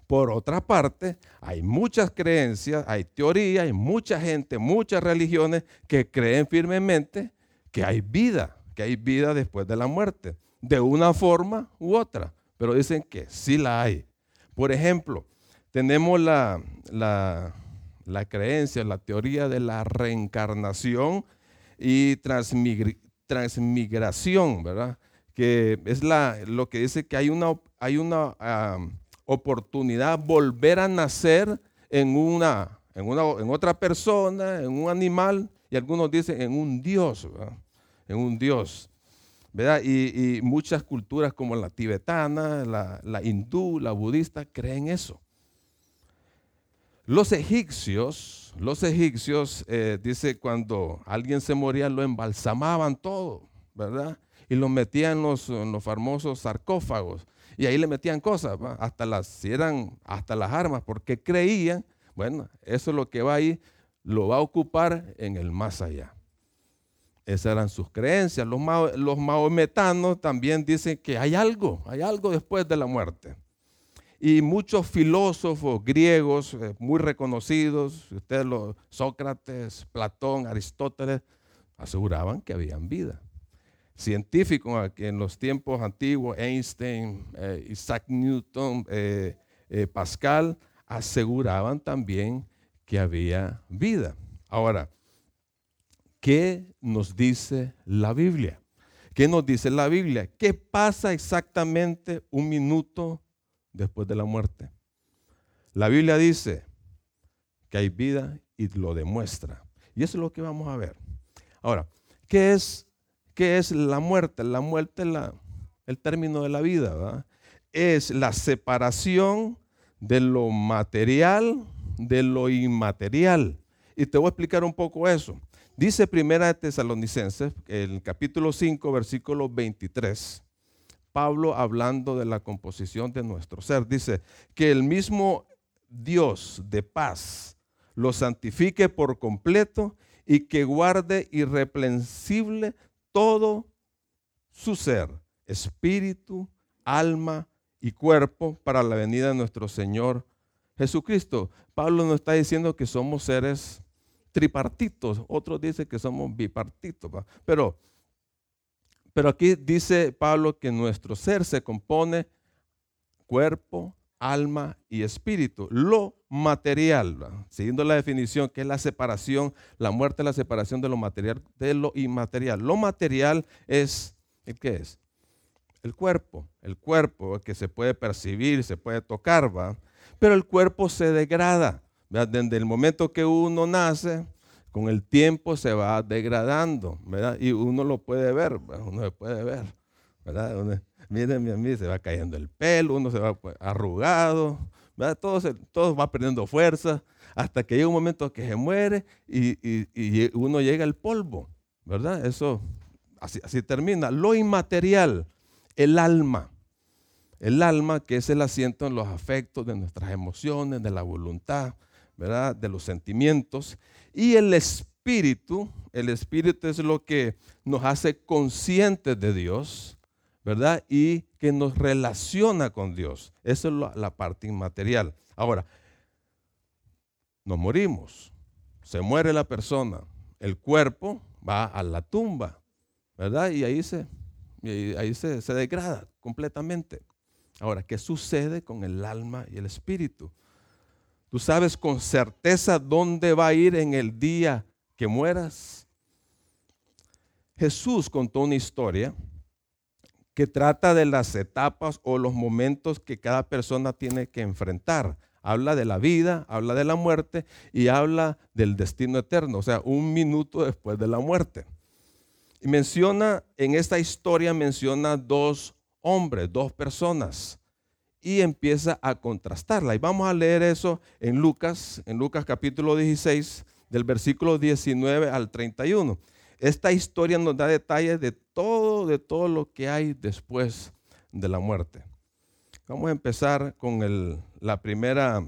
Por 0.07 0.31
otra 0.31 0.61
parte, 0.61 1.19
hay 1.41 1.62
muchas 1.62 2.11
creencias, 2.11 2.85
hay 2.87 3.05
teorías, 3.05 3.65
hay 3.65 3.73
mucha 3.73 4.21
gente, 4.21 4.59
muchas 4.59 5.03
religiones 5.03 5.65
que 5.87 6.11
creen 6.11 6.47
firmemente 6.47 7.36
que 7.76 7.84
hay 7.84 8.00
vida, 8.00 8.56
que 8.75 8.82
hay 8.84 8.96
vida 8.96 9.34
después 9.34 9.67
de 9.67 9.76
la 9.76 9.87
muerte, 9.87 10.34
de 10.62 10.81
una 10.81 11.12
forma 11.12 11.69
u 11.78 11.94
otra. 11.94 12.32
Pero 12.56 12.73
dicen 12.73 13.02
que 13.02 13.26
sí 13.28 13.58
la 13.58 13.82
hay. 13.82 14.06
Por 14.55 14.73
ejemplo, 14.73 15.26
tenemos 15.73 16.19
la, 16.19 16.62
la, 16.90 17.55
la 18.06 18.25
creencia, 18.25 18.82
la 18.82 18.96
teoría 18.96 19.50
de 19.50 19.61
la 19.61 19.84
reencarnación 19.84 21.26
y 21.78 22.17
transmigración, 22.17 24.62
¿verdad? 24.62 24.96
que 25.34 25.78
es 25.84 26.02
la, 26.02 26.38
lo 26.46 26.70
que 26.70 26.78
dice 26.78 27.06
que 27.06 27.19
hay 27.19 27.28
una, 27.28 27.61
hay 27.78 27.99
una 27.99 28.38
oportunidad 29.26 30.19
volver 30.19 30.78
a 30.78 30.88
nacer 30.88 31.61
en 31.90 32.17
una, 32.17 32.81
en 32.94 33.06
una, 33.06 33.32
en 33.38 33.50
otra 33.50 33.78
persona, 33.78 34.62
en 34.62 34.70
un 34.70 34.88
animal, 34.88 35.50
y 35.69 35.76
algunos 35.76 36.11
dicen 36.11 36.40
en 36.40 36.58
un 36.58 36.82
Dios, 36.82 37.28
en 38.08 38.19
un 38.19 38.38
Dios. 38.38 38.91
¿verdad? 39.53 39.81
Y, 39.82 40.41
muchas 40.43 40.82
culturas 40.82 41.32
como 41.32 41.56
la 41.56 41.70
tibetana, 41.70 42.64
la, 42.64 43.23
hindú, 43.23 43.81
la 43.81 43.93
budista, 43.93 44.44
creen 44.44 44.88
eso. 44.88 45.20
Los 47.06 47.32
egipcios, 47.32 48.55
los 48.58 48.82
egipcios, 48.82 49.64
eh, 49.69 49.99
dice, 50.03 50.38
cuando 50.38 51.00
alguien 51.06 51.41
se 51.41 51.55
moría, 51.55 51.88
lo 51.88 52.03
embalsamaban 52.03 52.97
todo, 52.97 53.49
¿verdad? 53.75 54.19
y 54.49 54.55
los 54.55 54.70
metían 54.70 55.19
en 55.19 55.23
los, 55.23 55.49
los 55.49 55.82
famosos 55.82 56.41
sarcófagos. 56.41 57.26
Y 57.56 57.67
ahí 57.67 57.79
le 57.79 57.87
metían 57.87 58.20
cosas, 58.20 58.59
hasta 58.79 59.06
las, 59.06 59.26
si 59.26 59.52
eran 59.52 59.99
hasta 60.05 60.37
las 60.37 60.52
armas, 60.52 60.82
porque 60.85 61.23
creían, 61.23 61.85
bueno, 62.14 62.49
eso 62.62 62.91
es 62.91 62.97
lo 62.97 63.09
que 63.09 63.23
va 63.23 63.35
ahí, 63.35 63.61
lo 64.02 64.29
va 64.29 64.37
a 64.37 64.41
ocupar 64.41 65.14
en 65.17 65.37
el 65.37 65.50
más 65.50 65.81
allá. 65.81 66.14
Esas 67.26 67.52
eran 67.52 67.69
sus 67.69 67.90
creencias. 67.90 68.46
Los, 68.46 69.19
maometanos 69.19 70.20
también 70.20 70.64
dicen 70.64 70.96
que 70.96 71.19
hay 71.19 71.34
algo, 71.34 71.82
hay 71.87 72.00
algo 72.00 72.31
después 72.31 72.67
de 72.69 72.76
la 72.76 72.87
muerte. 72.87 73.37
Y 74.20 74.40
muchos 74.40 74.87
filósofos 74.87 75.84
griegos 75.84 76.55
eh, 76.55 76.75
muy 76.78 77.00
reconocidos, 77.00 78.11
ustedes 78.12 78.46
los 78.46 78.76
Sócrates, 78.88 79.87
Platón, 79.93 80.46
Aristóteles, 80.46 81.20
aseguraban 81.76 82.40
que 82.40 82.55
habían 82.55 82.88
vida 82.88 83.20
científicos 83.96 84.93
en 84.96 85.19
los 85.19 85.38
tiempos 85.38 85.81
antiguos, 85.81 86.37
Einstein, 86.38 87.25
eh, 87.34 87.67
Isaac 87.70 88.05
Newton, 88.08 88.84
eh, 88.90 89.34
Pascal, 89.93 90.58
aseguraban 90.87 91.81
también 91.81 92.46
que 92.84 92.99
había 92.99 93.62
vida. 93.69 94.14
Ahora, 94.49 94.90
¿qué 96.21 96.75
nos 96.81 97.17
dice 97.17 97.75
la 97.85 98.13
Biblia? 98.13 98.61
¿Qué 99.15 99.29
nos 99.29 99.47
dice 99.47 99.71
la 99.71 99.89
Biblia? 99.89 100.27
¿Qué 100.27 100.55
pasa 100.55 101.13
exactamente 101.13 102.23
un 102.31 102.49
minuto 102.49 103.23
después 103.73 104.07
de 104.07 104.17
la 104.17 104.25
muerte? 104.25 104.71
La 105.73 105.89
Biblia 105.89 106.19
dice 106.19 106.65
que 107.71 107.79
hay 107.79 107.89
vida 107.89 108.39
y 108.57 108.69
lo 108.69 108.95
demuestra. 108.95 109.65
Y 109.95 110.03
eso 110.03 110.19
es 110.19 110.21
lo 110.21 110.33
que 110.33 110.43
vamos 110.43 110.69
a 110.69 110.77
ver. 110.77 110.97
Ahora, 111.62 111.88
¿qué 112.29 112.52
es 112.52 112.87
¿Qué 113.37 113.59
es 113.59 113.71
la 113.71 114.00
muerte? 114.00 114.45
La 114.45 114.62
muerte 114.62 115.02
es 115.02 115.09
el 115.87 115.99
término 115.99 116.43
de 116.43 116.49
la 116.49 116.62
vida. 116.62 117.26
Es 117.71 118.11
la 118.11 118.33
separación 118.33 119.59
de 120.00 120.21
lo 120.21 120.49
material 120.49 121.67
de 121.99 122.23
lo 122.23 122.49
inmaterial. 122.49 123.59
Y 123.95 124.07
te 124.07 124.17
voy 124.19 124.26
a 124.26 124.29
explicar 124.29 124.64
un 124.64 124.73
poco 124.73 125.07
eso. 125.07 125.38
Dice 125.78 126.06
Primera 126.06 126.47
de 126.47 126.54
Tesalonicenses, 126.54 127.52
el 127.66 128.02
capítulo 128.02 128.50
5, 128.50 128.92
versículo 128.92 129.50
23, 129.50 130.42
Pablo 131.12 131.54
hablando 131.54 132.18
de 132.18 132.25
la 132.25 132.40
composición 132.40 133.12
de 133.12 133.23
nuestro 133.23 133.61
ser, 133.61 133.87
dice 133.87 134.23
que 134.54 134.71
el 134.71 134.83
mismo 134.83 135.45
Dios 135.90 136.62
de 136.71 136.83
paz 136.83 137.59
lo 137.95 138.14
santifique 138.14 138.88
por 138.88 139.18
completo 139.18 139.95
y 140.25 140.47
que 140.47 140.64
guarde 140.64 141.28
irreprensible 141.30 142.75
todo 143.12 143.66
su 144.50 144.76
ser, 144.76 145.11
espíritu, 145.45 146.49
alma 146.87 147.49
y 147.83 147.92
cuerpo 147.92 148.59
para 148.64 148.83
la 148.83 148.97
venida 148.97 149.28
de 149.28 149.35
nuestro 149.35 149.68
Señor 149.68 150.26
Jesucristo. 150.78 151.50
Pablo 151.75 152.06
nos 152.06 152.14
está 152.14 152.33
diciendo 152.33 152.75
que 152.76 152.87
somos 152.87 153.25
seres 153.25 153.83
tripartitos, 154.37 155.23
otros 155.28 155.59
dicen 155.59 155.87
que 155.87 155.99
somos 155.99 156.37
bipartitos, 156.37 157.11
pero 157.47 157.78
pero 159.14 159.31
aquí 159.31 159.55
dice 159.55 160.12
Pablo 160.12 160.59
que 160.59 160.71
nuestro 160.71 161.16
ser 161.16 161.47
se 161.47 161.62
compone 161.62 162.26
cuerpo, 163.25 163.97
alma 164.19 164.76
y 164.90 165.05
espíritu. 165.05 165.69
Lo 165.71 166.14
material, 166.28 167.47
siguiendo 167.49 167.83
la 167.83 167.95
definición 167.95 168.50
que 168.50 168.61
es 168.61 168.66
la 168.66 168.76
separación, 168.76 169.55
la 169.78 169.90
muerte 169.90 170.21
es 170.21 170.25
la 170.26 170.35
separación 170.35 170.83
de 170.83 170.90
lo 170.90 170.99
material 170.99 171.43
de 171.59 171.73
lo 171.73 171.93
inmaterial. 171.95 172.61
Lo 172.61 172.76
material 172.76 173.47
es, 173.66 174.14
¿el 174.45 174.59
qué 174.59 174.76
es? 174.76 174.99
El 175.83 175.95
cuerpo, 175.95 176.47
el 176.61 176.76
cuerpo 176.76 177.40
que 177.40 177.55
se 177.55 177.69
puede 177.69 177.95
percibir, 177.95 178.64
se 178.64 178.76
puede 178.76 179.00
tocar, 179.00 179.57
¿va? 179.57 179.78
Pero 180.19 180.35
el 180.35 180.45
cuerpo 180.45 180.90
se 180.90 181.11
degrada. 181.11 181.83
Desde 182.09 182.57
el 182.57 182.65
momento 182.65 183.13
que 183.13 183.25
uno 183.25 183.67
nace, 183.67 184.27
con 184.77 184.89
el 184.89 185.03
tiempo 185.03 185.57
se 185.57 185.73
va 185.73 186.03
degradando, 186.03 186.99
¿verdad? 187.07 187.39
Y 187.41 187.53
uno 187.53 187.83
lo 187.83 187.99
puede 187.99 188.31
ver, 188.33 188.61
uno 188.85 189.03
lo 189.03 189.11
puede 189.11 189.43
ver, 189.43 189.65
¿verdad? 190.25 190.83
Miren, 191.09 191.51
a 191.51 191.57
mí 191.57 191.77
se 191.77 191.87
va 191.87 191.99
cayendo 191.99 192.37
el 192.37 192.49
pelo, 192.49 192.97
uno 192.97 193.11
se 193.11 193.19
va 193.19 193.35
pues, 193.35 193.57
arrugado, 193.59 194.59
todo, 195.21 195.41
todo 195.73 195.97
va 195.97 196.11
perdiendo 196.11 196.47
fuerza. 196.47 197.03
hasta 197.35 197.63
que 197.63 197.77
llega 197.77 197.89
un 197.89 197.95
momento 197.95 198.33
que 198.33 198.47
se 198.47 198.57
muere 198.57 199.05
y, 199.27 199.57
uno 200.35 200.61
llega 200.61 200.85
al 200.85 200.95
polvo, 200.95 201.49
¿verdad? 201.85 202.25
Eso 202.27 202.61
así, 203.21 203.41
así 203.43 203.63
termina. 203.63 204.11
Lo 204.11 204.35
inmaterial, 204.35 205.27
el 205.77 205.99
alma. 205.99 206.51
El 207.41 207.63
alma 207.63 208.01
que 208.01 208.17
es 208.17 208.31
el 208.31 208.43
asiento 208.43 208.87
en 208.87 208.95
los 208.95 209.07
afectos 209.09 209.67
de 209.67 209.75
nuestras 209.77 210.11
emociones, 210.11 210.83
de 210.83 210.91
la 210.91 211.03
voluntad, 211.03 211.75
De 212.16 212.68
los 212.68 212.82
sentimientos. 212.82 213.78
Y 214.14 214.37
el 214.37 214.54
espíritu, 214.54 215.70
el 215.92 216.08
espíritu 216.08 216.68
es 216.68 216.78
lo 216.78 217.04
que 217.04 217.37
nos 217.64 217.85
hace 217.85 218.18
conscientes 218.18 219.18
de 219.20 219.35
Dios, 219.35 219.99
¿verdad? 220.44 220.85
Y 220.88 221.23
que 221.38 221.52
nos 221.52 221.76
relaciona 221.76 222.70
con 222.70 222.94
Dios. 222.94 223.35
Esa 223.44 223.68
es 223.68 223.75
la 223.75 224.16
parte 224.16 224.46
inmaterial. 224.46 225.14
Ahora, 225.37 225.66
nos 227.44 227.58
morimos, 227.58 228.32
se 228.82 229.00
muere 229.00 229.32
la 229.32 229.44
persona, 229.44 230.00
el 230.40 230.56
cuerpo 230.58 231.23
va 231.46 231.64
a 231.64 231.82
la 231.82 232.02
tumba, 232.02 232.61
¿verdad? 233.16 233.50
Y 233.50 233.64
ahí 233.64 233.82
se, 233.82 234.06
ahí 234.99 235.14
se 235.14 235.54
degrada 235.54 236.08
completamente. 236.20 237.02
Ahora, 237.61 237.82
¿qué 237.82 237.99
sucede 237.99 238.62
con 238.62 238.85
el 238.85 239.04
alma 239.04 239.46
y 239.50 239.58
el 239.58 239.66
espíritu? 239.66 240.30
Tú 241.30 241.38
sabes 241.38 241.76
con 241.76 242.00
certeza 242.00 242.78
dónde 242.78 243.35
va 243.35 243.49
a 243.49 243.54
ir 243.54 243.75
en 243.75 243.95
el 243.95 244.18
día 244.18 244.64
que 244.97 245.06
mueras. 245.06 245.87
Jesús 247.56 248.09
contó 248.09 248.40
una 248.40 248.54
historia 248.54 249.14
que 250.35 250.47
trata 250.47 250.92
de 250.95 251.06
las 251.06 251.35
etapas 251.35 251.99
o 252.02 252.18
los 252.18 252.35
momentos 252.35 253.00
que 253.00 253.18
cada 253.18 253.49
persona 253.49 253.92
tiene 253.92 254.28
que 254.28 254.42
enfrentar. 254.42 255.16
Habla 255.42 255.75
de 255.75 255.85
la 255.85 255.99
vida, 255.99 256.45
habla 256.49 256.75
de 256.75 256.85
la 256.85 256.95
muerte 256.95 257.47
y 257.73 257.88
habla 257.88 258.37
del 258.52 258.76
destino 258.76 259.18
eterno, 259.18 259.59
o 259.59 259.62
sea, 259.62 259.80
un 259.85 260.12
minuto 260.12 260.64
después 260.64 260.99
de 260.99 261.06
la 261.06 261.21
muerte. 261.21 261.66
Y 262.61 262.68
menciona, 262.68 263.45
en 263.56 263.75
esta 263.75 263.99
historia 263.99 264.52
menciona 264.52 265.16
dos 265.16 265.75
hombres, 266.02 266.52
dos 266.52 266.73
personas, 266.73 267.59
y 268.20 268.40
empieza 268.40 268.99
a 269.02 269.14
contrastarla. 269.14 269.94
Y 269.94 269.99
vamos 269.99 270.28
a 270.28 270.35
leer 270.35 270.62
eso 270.62 271.00
en 271.20 271.37
Lucas, 271.37 272.02
en 272.06 272.18
Lucas 272.18 272.44
capítulo 272.44 272.96
16, 272.96 273.64
del 273.90 274.04
versículo 274.04 274.58
19 274.58 275.30
al 275.30 275.50
31. 275.50 276.18
Esta 276.58 276.92
historia 276.92 277.38
nos 277.38 277.56
da 277.56 277.66
detalles 277.66 278.18
de 278.20 278.32
todo, 278.32 279.06
de 279.06 279.18
todo 279.18 279.49
lo 279.49 279.73
que 279.73 279.88
hay 279.88 280.14
después 280.14 280.92
de 281.30 281.49
la 281.49 281.58
muerte. 281.58 282.02
Vamos 282.88 283.08
a 283.08 283.12
empezar 283.12 283.75
con 283.76 284.44
la 284.61 284.80
primera, 284.80 285.44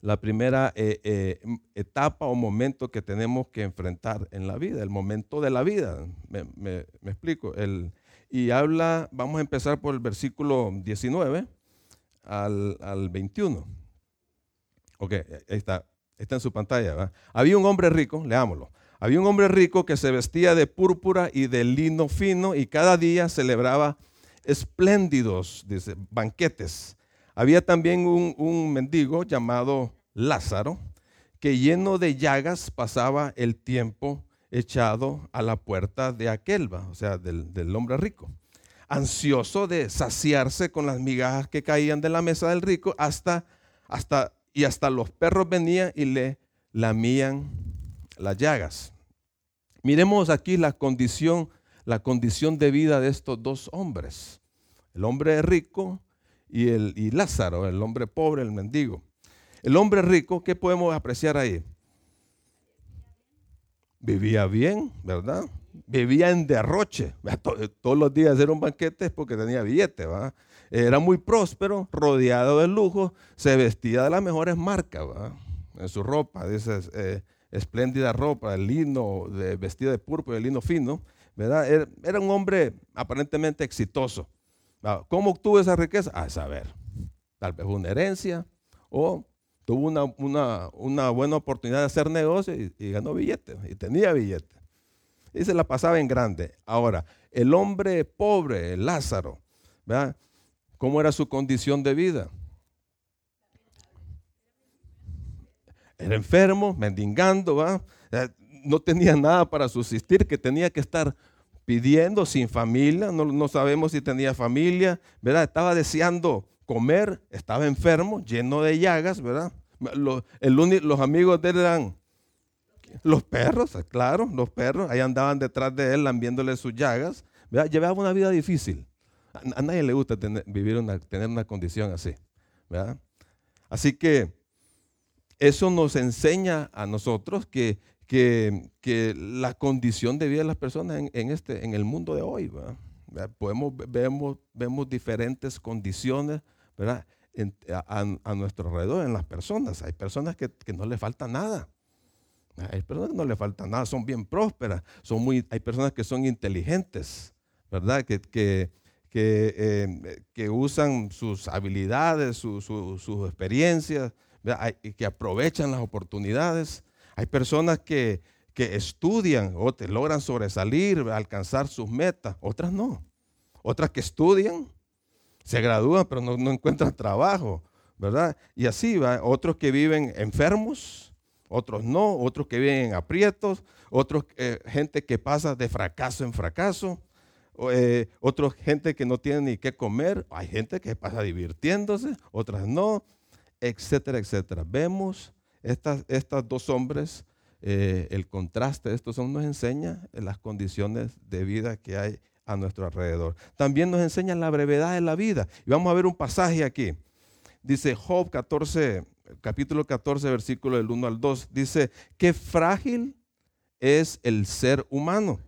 la 0.00 0.20
primera 0.20 0.72
eh, 0.74 1.00
eh, 1.04 1.40
etapa 1.74 2.26
o 2.26 2.34
momento 2.34 2.90
que 2.90 3.02
tenemos 3.02 3.48
que 3.48 3.62
enfrentar 3.62 4.26
en 4.30 4.46
la 4.46 4.56
vida, 4.56 4.82
el 4.82 4.90
momento 4.90 5.40
de 5.40 5.50
la 5.50 5.62
vida. 5.62 6.06
Me, 6.28 6.86
explico. 7.04 7.54
El, 7.54 7.92
y 8.30 8.50
habla, 8.50 9.08
vamos 9.12 9.38
a 9.38 9.40
empezar 9.40 9.80
por 9.80 9.94
el 9.94 10.00
versículo 10.00 10.70
19 10.74 11.46
al, 12.24 12.76
al 12.80 13.08
21. 13.08 13.66
Ok, 14.98 15.12
ahí 15.12 15.24
está, 15.48 15.86
está 16.16 16.34
en 16.36 16.40
su 16.40 16.52
pantalla. 16.52 17.12
Había 17.32 17.56
un 17.56 17.64
hombre 17.66 17.90
rico, 17.90 18.24
leámoslo. 18.26 18.70
Había 19.00 19.20
un 19.20 19.26
hombre 19.26 19.46
rico 19.46 19.86
que 19.86 19.96
se 19.96 20.10
vestía 20.10 20.56
de 20.56 20.66
púrpura 20.66 21.30
y 21.32 21.46
de 21.46 21.62
lino 21.62 22.08
fino 22.08 22.56
y 22.56 22.66
cada 22.66 22.96
día 22.96 23.28
celebraba 23.28 23.96
espléndidos 24.44 25.64
banquetes. 26.10 26.96
Había 27.36 27.64
también 27.64 28.06
un, 28.06 28.72
mendigo 28.72 29.22
llamado 29.22 29.94
Lázaro 30.14 30.80
que 31.38 31.58
lleno 31.58 31.98
de 31.98 32.16
llagas 32.16 32.72
pasaba 32.72 33.32
el 33.36 33.54
tiempo 33.54 34.24
echado 34.50 35.28
a 35.32 35.42
la 35.42 35.56
puerta 35.56 36.12
de 36.12 36.28
aquel, 36.28 36.72
o 36.72 36.94
sea, 36.94 37.18
del, 37.18 37.52
del 37.52 37.74
hombre 37.74 37.96
rico 37.96 38.30
ansioso 38.88 39.66
de 39.66 39.90
saciarse 39.90 40.70
con 40.70 40.86
las 40.86 40.98
migajas 40.98 41.46
que 41.48 41.62
caían 41.62 42.00
de 42.00 42.08
la 42.08 42.22
mesa 42.22 42.48
del 42.48 42.62
rico, 42.62 42.94
hasta, 42.98 43.44
hasta, 43.86 44.32
y 44.52 44.64
hasta 44.64 44.90
los 44.90 45.10
perros 45.10 45.48
venían 45.48 45.92
y 45.94 46.06
le 46.06 46.38
lamían 46.72 47.50
las 48.16 48.36
llagas. 48.36 48.92
Miremos 49.82 50.30
aquí 50.30 50.56
la 50.56 50.72
condición, 50.72 51.50
la 51.84 52.00
condición 52.00 52.58
de 52.58 52.70
vida 52.70 53.00
de 53.00 53.08
estos 53.08 53.42
dos 53.42 53.68
hombres, 53.72 54.40
el 54.94 55.04
hombre 55.04 55.42
rico 55.42 56.00
y, 56.48 56.68
el, 56.68 56.94
y 56.96 57.10
Lázaro, 57.10 57.68
el 57.68 57.80
hombre 57.82 58.06
pobre, 58.06 58.42
el 58.42 58.52
mendigo. 58.52 59.02
El 59.62 59.76
hombre 59.76 60.02
rico, 60.02 60.42
¿qué 60.42 60.54
podemos 60.54 60.94
apreciar 60.94 61.36
ahí? 61.36 61.62
Vivía 64.00 64.46
bien, 64.46 64.92
¿verdad? 65.02 65.44
Vivía 65.86 66.30
en 66.30 66.46
derroche. 66.46 67.14
Todos 67.80 67.98
los 67.98 68.12
días 68.14 68.38
era 68.38 68.52
un 68.52 68.60
banquete 68.60 69.10
porque 69.10 69.36
tenía 69.36 69.62
billete. 69.62 70.06
Era 70.70 70.98
muy 70.98 71.18
próspero, 71.18 71.88
rodeado 71.92 72.60
de 72.60 72.68
lujo, 72.68 73.14
se 73.36 73.56
vestía 73.56 74.02
de 74.04 74.10
las 74.10 74.22
mejores 74.22 74.56
marcas 74.56 75.06
en 75.76 75.88
su 75.88 76.02
ropa. 76.02 76.46
Dice, 76.46 76.80
eh, 76.94 77.22
espléndida 77.50 78.12
ropa, 78.12 78.54
el 78.54 78.66
lino, 78.66 79.26
de, 79.30 79.56
vestido 79.56 79.90
de 79.90 79.98
púrpura, 79.98 80.36
el 80.36 80.44
lino 80.44 80.60
fino, 80.60 81.02
¿verdad? 81.36 81.88
Era, 82.04 82.20
un 82.20 82.30
hombre 82.30 82.74
aparentemente 82.94 83.64
exitoso. 83.64 84.28
¿Cómo 85.08 85.30
obtuvo 85.30 85.58
esa 85.58 85.74
riqueza? 85.74 86.10
A 86.10 86.28
saber, 86.28 86.72
tal 87.38 87.52
vez 87.52 87.66
una 87.66 87.88
herencia 87.88 88.46
o 88.90 89.24
tuvo 89.68 89.86
una, 89.88 90.70
una, 90.72 91.10
buena 91.10 91.36
oportunidad 91.36 91.80
de 91.80 91.84
hacer 91.84 92.08
negocio 92.08 92.54
y, 92.54 92.90
ganó 92.90 93.12
billetes, 93.12 93.58
y 93.68 93.74
tenía 93.74 94.14
billetes. 94.14 94.58
Y 95.34 95.44
se 95.44 95.52
la 95.52 95.62
pasaba 95.62 96.00
en 96.00 96.08
grande. 96.08 96.54
Ahora, 96.64 97.04
el 97.30 97.52
hombre 97.52 98.02
pobre, 98.06 98.78
Lázaro, 98.78 99.38
¿verdad? 99.84 100.16
¿Cómo 100.78 101.02
era 101.02 101.12
su 101.12 101.28
condición 101.28 101.82
de 101.82 101.92
vida? 101.92 102.30
era 105.98 106.14
enfermo, 106.14 106.72
mendigando, 106.72 107.82
eh, 108.10 108.28
no 108.64 108.80
tenía 108.80 109.16
nada 109.16 109.50
para 109.50 109.68
subsistir, 109.68 110.26
que 110.26 110.38
tenía 110.38 110.70
que 110.70 110.80
estar 110.80 111.14
pidiendo 111.66 112.24
sin 112.24 112.48
familia, 112.48 113.12
no, 113.12 113.48
sabemos 113.48 113.92
si 113.92 114.00
tenía 114.00 114.32
familia, 114.32 114.98
¿verdad? 115.20 115.42
Estaba 115.42 115.74
deseando 115.74 116.48
comer, 116.68 117.18
estaba 117.30 117.66
enfermo, 117.66 118.22
lleno 118.22 118.60
de 118.60 118.78
llagas, 118.78 119.22
¿verdad? 119.22 119.50
Los, 119.94 120.22
los 120.42 121.00
amigos 121.00 121.40
de 121.40 121.48
él 121.48 121.58
eran 121.60 121.96
los 123.02 123.22
perros, 123.22 123.74
claro, 123.88 124.28
los 124.30 124.50
perros, 124.50 124.90
ahí 124.90 125.00
andaban 125.00 125.38
detrás 125.38 125.74
de 125.74 125.94
él 125.94 126.04
lambiéndole 126.04 126.54
sus 126.58 126.74
llagas, 126.74 127.24
¿verdad? 127.50 127.70
Llevaba 127.70 127.94
una 127.94 128.12
vida 128.12 128.28
difícil. 128.28 128.86
A, 129.32 129.62
nadie 129.62 129.82
le 129.82 129.94
gusta 129.94 130.18
tener, 130.18 130.44
vivir 130.46 130.76
una, 130.76 130.98
tener 130.98 131.26
una 131.28 131.46
condición 131.46 131.90
así, 131.90 132.14
¿verdad? 132.68 132.98
Así 133.70 133.94
que 133.94 134.30
eso 135.38 135.70
nos 135.70 135.96
enseña 135.96 136.68
a 136.74 136.86
nosotros 136.86 137.46
que, 137.46 137.78
que, 138.06 139.14
la 139.16 139.54
condición 139.54 140.18
de 140.18 140.28
vida 140.28 140.40
de 140.40 140.48
las 140.48 140.56
personas 140.56 141.02
en, 141.14 141.30
este, 141.30 141.64
en 141.64 141.72
el 141.72 141.86
mundo 141.86 142.14
de 142.14 142.20
hoy, 142.20 142.52
Podemos, 143.38 143.72
vemos, 143.88 144.36
vemos 144.52 144.86
diferentes 144.86 145.58
condiciones 145.58 146.42
a, 146.78 148.34
nuestro 148.34 148.68
alrededor 148.68 149.06
en 149.06 149.12
las 149.12 149.24
personas. 149.24 149.82
Hay 149.82 149.92
personas 149.92 150.36
que, 150.36 150.50
no 150.72 150.86
les 150.86 150.98
falta 150.98 151.28
nada. 151.28 151.68
Hay 152.70 152.82
personas 152.82 153.10
que 153.10 153.16
no 153.16 153.24
les 153.24 153.38
falta 153.38 153.66
nada, 153.66 153.86
son 153.86 154.04
bien 154.04 154.24
prósperas, 154.24 154.82
son 155.02 155.22
muy, 155.22 155.46
hay 155.50 155.60
personas 155.60 155.92
que 155.92 156.02
son 156.02 156.26
inteligentes, 156.26 157.32
¿verdad? 157.70 158.02
Que, 158.02 158.20
que, 158.20 158.72
que, 159.08 159.54
eh, 160.36 160.48
usan 160.48 161.10
sus 161.12 161.46
habilidades, 161.48 162.36
sus 162.36 163.08
experiencias, 163.26 164.12
que 164.96 165.06
aprovechan 165.06 165.70
las 165.70 165.80
oportunidades. 165.80 166.84
Hay 167.16 167.26
personas 167.26 167.78
que, 167.80 168.22
estudian 168.56 169.54
o 169.56 169.72
te 169.72 169.86
logran 169.86 170.20
sobresalir, 170.20 170.98
alcanzar 170.98 171.68
sus 171.68 171.88
metas, 171.88 172.36
otras 172.40 172.72
no. 172.72 173.04
Otras 173.62 173.90
que 173.90 174.00
estudian, 174.00 174.66
se 175.48 175.62
gradúan, 175.62 176.04
pero 176.04 176.20
no, 176.20 176.50
encuentran 176.50 176.94
trabajo, 176.94 177.62
¿verdad? 177.96 178.36
Y 178.54 178.66
así 178.66 178.98
va. 178.98 179.22
Otros 179.22 179.56
que 179.56 179.70
viven 179.70 180.12
enfermos, 180.16 181.14
otros 181.48 181.82
no, 181.82 182.18
otros 182.18 182.46
que 182.48 182.58
viven 182.58 182.88
en 182.88 182.94
aprietos, 182.94 183.64
otros 183.88 184.26
eh, 184.36 184.58
gente 184.66 185.02
que 185.02 185.18
pasa 185.18 185.54
de 185.54 185.70
fracaso 185.70 186.22
en 186.22 186.34
fracaso, 186.34 187.00
eh, 187.72 188.10
otros 188.20 188.52
gente 188.56 188.94
que 188.94 189.06
no 189.06 189.16
tiene 189.16 189.40
ni 189.40 189.56
qué 189.56 189.74
comer, 189.74 190.26
hay 190.28 190.48
gente 190.48 190.82
que 190.82 190.94
pasa 190.94 191.22
divirtiéndose, 191.22 192.14
otras 192.30 192.68
no 192.68 193.06
etcétera, 193.58 194.18
etcétera. 194.18 194.66
Vemos 194.66 195.32
estas, 195.62 196.04
estas 196.08 196.46
dos 196.46 196.68
hombres, 196.68 197.24
eh, 197.62 198.06
el 198.10 198.28
contraste 198.28 198.90
de 198.90 198.96
estos 198.96 199.18
hombres 199.18 199.46
nos 199.46 199.56
enseña 199.56 200.10
las 200.12 200.36
condiciones 200.36 201.18
de 201.26 201.44
vida 201.44 201.78
que 201.78 201.96
hay 201.96 202.20
a 202.48 202.56
nuestro 202.56 202.86
alrededor. 202.86 203.36
También 203.56 203.90
nos 203.90 204.00
enseña 204.00 204.34
la 204.34 204.50
brevedad 204.50 204.94
de 204.94 205.02
la 205.02 205.14
vida. 205.14 205.46
Y 205.66 205.70
vamos 205.70 205.90
a 205.90 205.94
ver 205.94 206.06
un 206.06 206.14
pasaje 206.14 206.64
aquí. 206.64 206.94
Dice 207.62 207.94
Job 207.94 208.30
14, 208.30 209.04
capítulo 209.42 209.84
14, 209.84 210.30
versículo 210.30 210.78
del 210.78 210.90
1 210.90 211.06
al 211.06 211.20
2, 211.20 211.48
dice, 211.52 211.90
qué 212.16 212.32
frágil 212.32 213.14
es 213.80 214.18
el 214.22 214.46
ser 214.46 214.86
humano, 214.88 215.38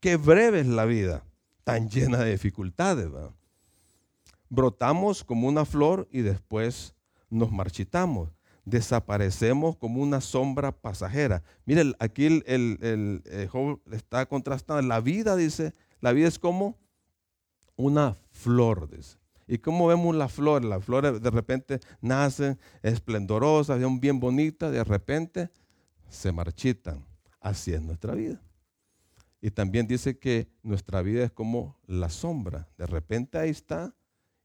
qué 0.00 0.16
breve 0.16 0.60
es 0.60 0.66
la 0.66 0.84
vida, 0.84 1.24
tan 1.62 1.88
llena 1.88 2.18
de 2.18 2.32
dificultades. 2.32 3.08
Brotamos 4.48 5.22
como 5.22 5.46
una 5.46 5.64
flor 5.64 6.08
y 6.10 6.22
después 6.22 6.94
nos 7.30 7.52
marchitamos 7.52 8.30
desaparecemos 8.64 9.76
como 9.76 10.00
una 10.02 10.20
sombra 10.20 10.72
pasajera. 10.72 11.42
Mire, 11.64 11.92
aquí 11.98 12.26
el, 12.26 12.44
el, 12.46 13.48
Job 13.48 13.80
está 13.90 14.26
contrastando. 14.26 14.82
La 14.82 15.00
vida, 15.00 15.36
dice, 15.36 15.74
la 16.02 16.12
vida 16.12 16.28
es 16.28 16.38
como 16.38 16.76
una 17.76 18.18
flor. 18.30 18.90
¿Y 19.46 19.58
cómo 19.58 19.86
vemos 19.86 20.14
la 20.14 20.28
flor? 20.28 20.64
Las 20.64 20.84
flores 20.84 21.22
de 21.22 21.30
repente 21.30 21.80
nacen 22.00 22.58
esplendorosas, 22.82 23.78
bien 24.00 24.20
bonitas, 24.20 24.72
de 24.72 24.84
repente 24.84 25.48
se 26.08 26.32
marchitan. 26.32 27.06
Así 27.40 27.72
es 27.72 27.80
nuestra 27.80 28.14
vida. 28.14 28.42
Y 29.40 29.50
también 29.52 29.86
dice 29.86 30.18
que 30.18 30.48
nuestra 30.62 31.02
vida 31.02 31.24
es 31.24 31.32
como 31.32 31.78
la 31.86 32.10
sombra. 32.10 32.68
De 32.76 32.86
repente 32.86 33.38
ahí 33.38 33.50
está 33.50 33.94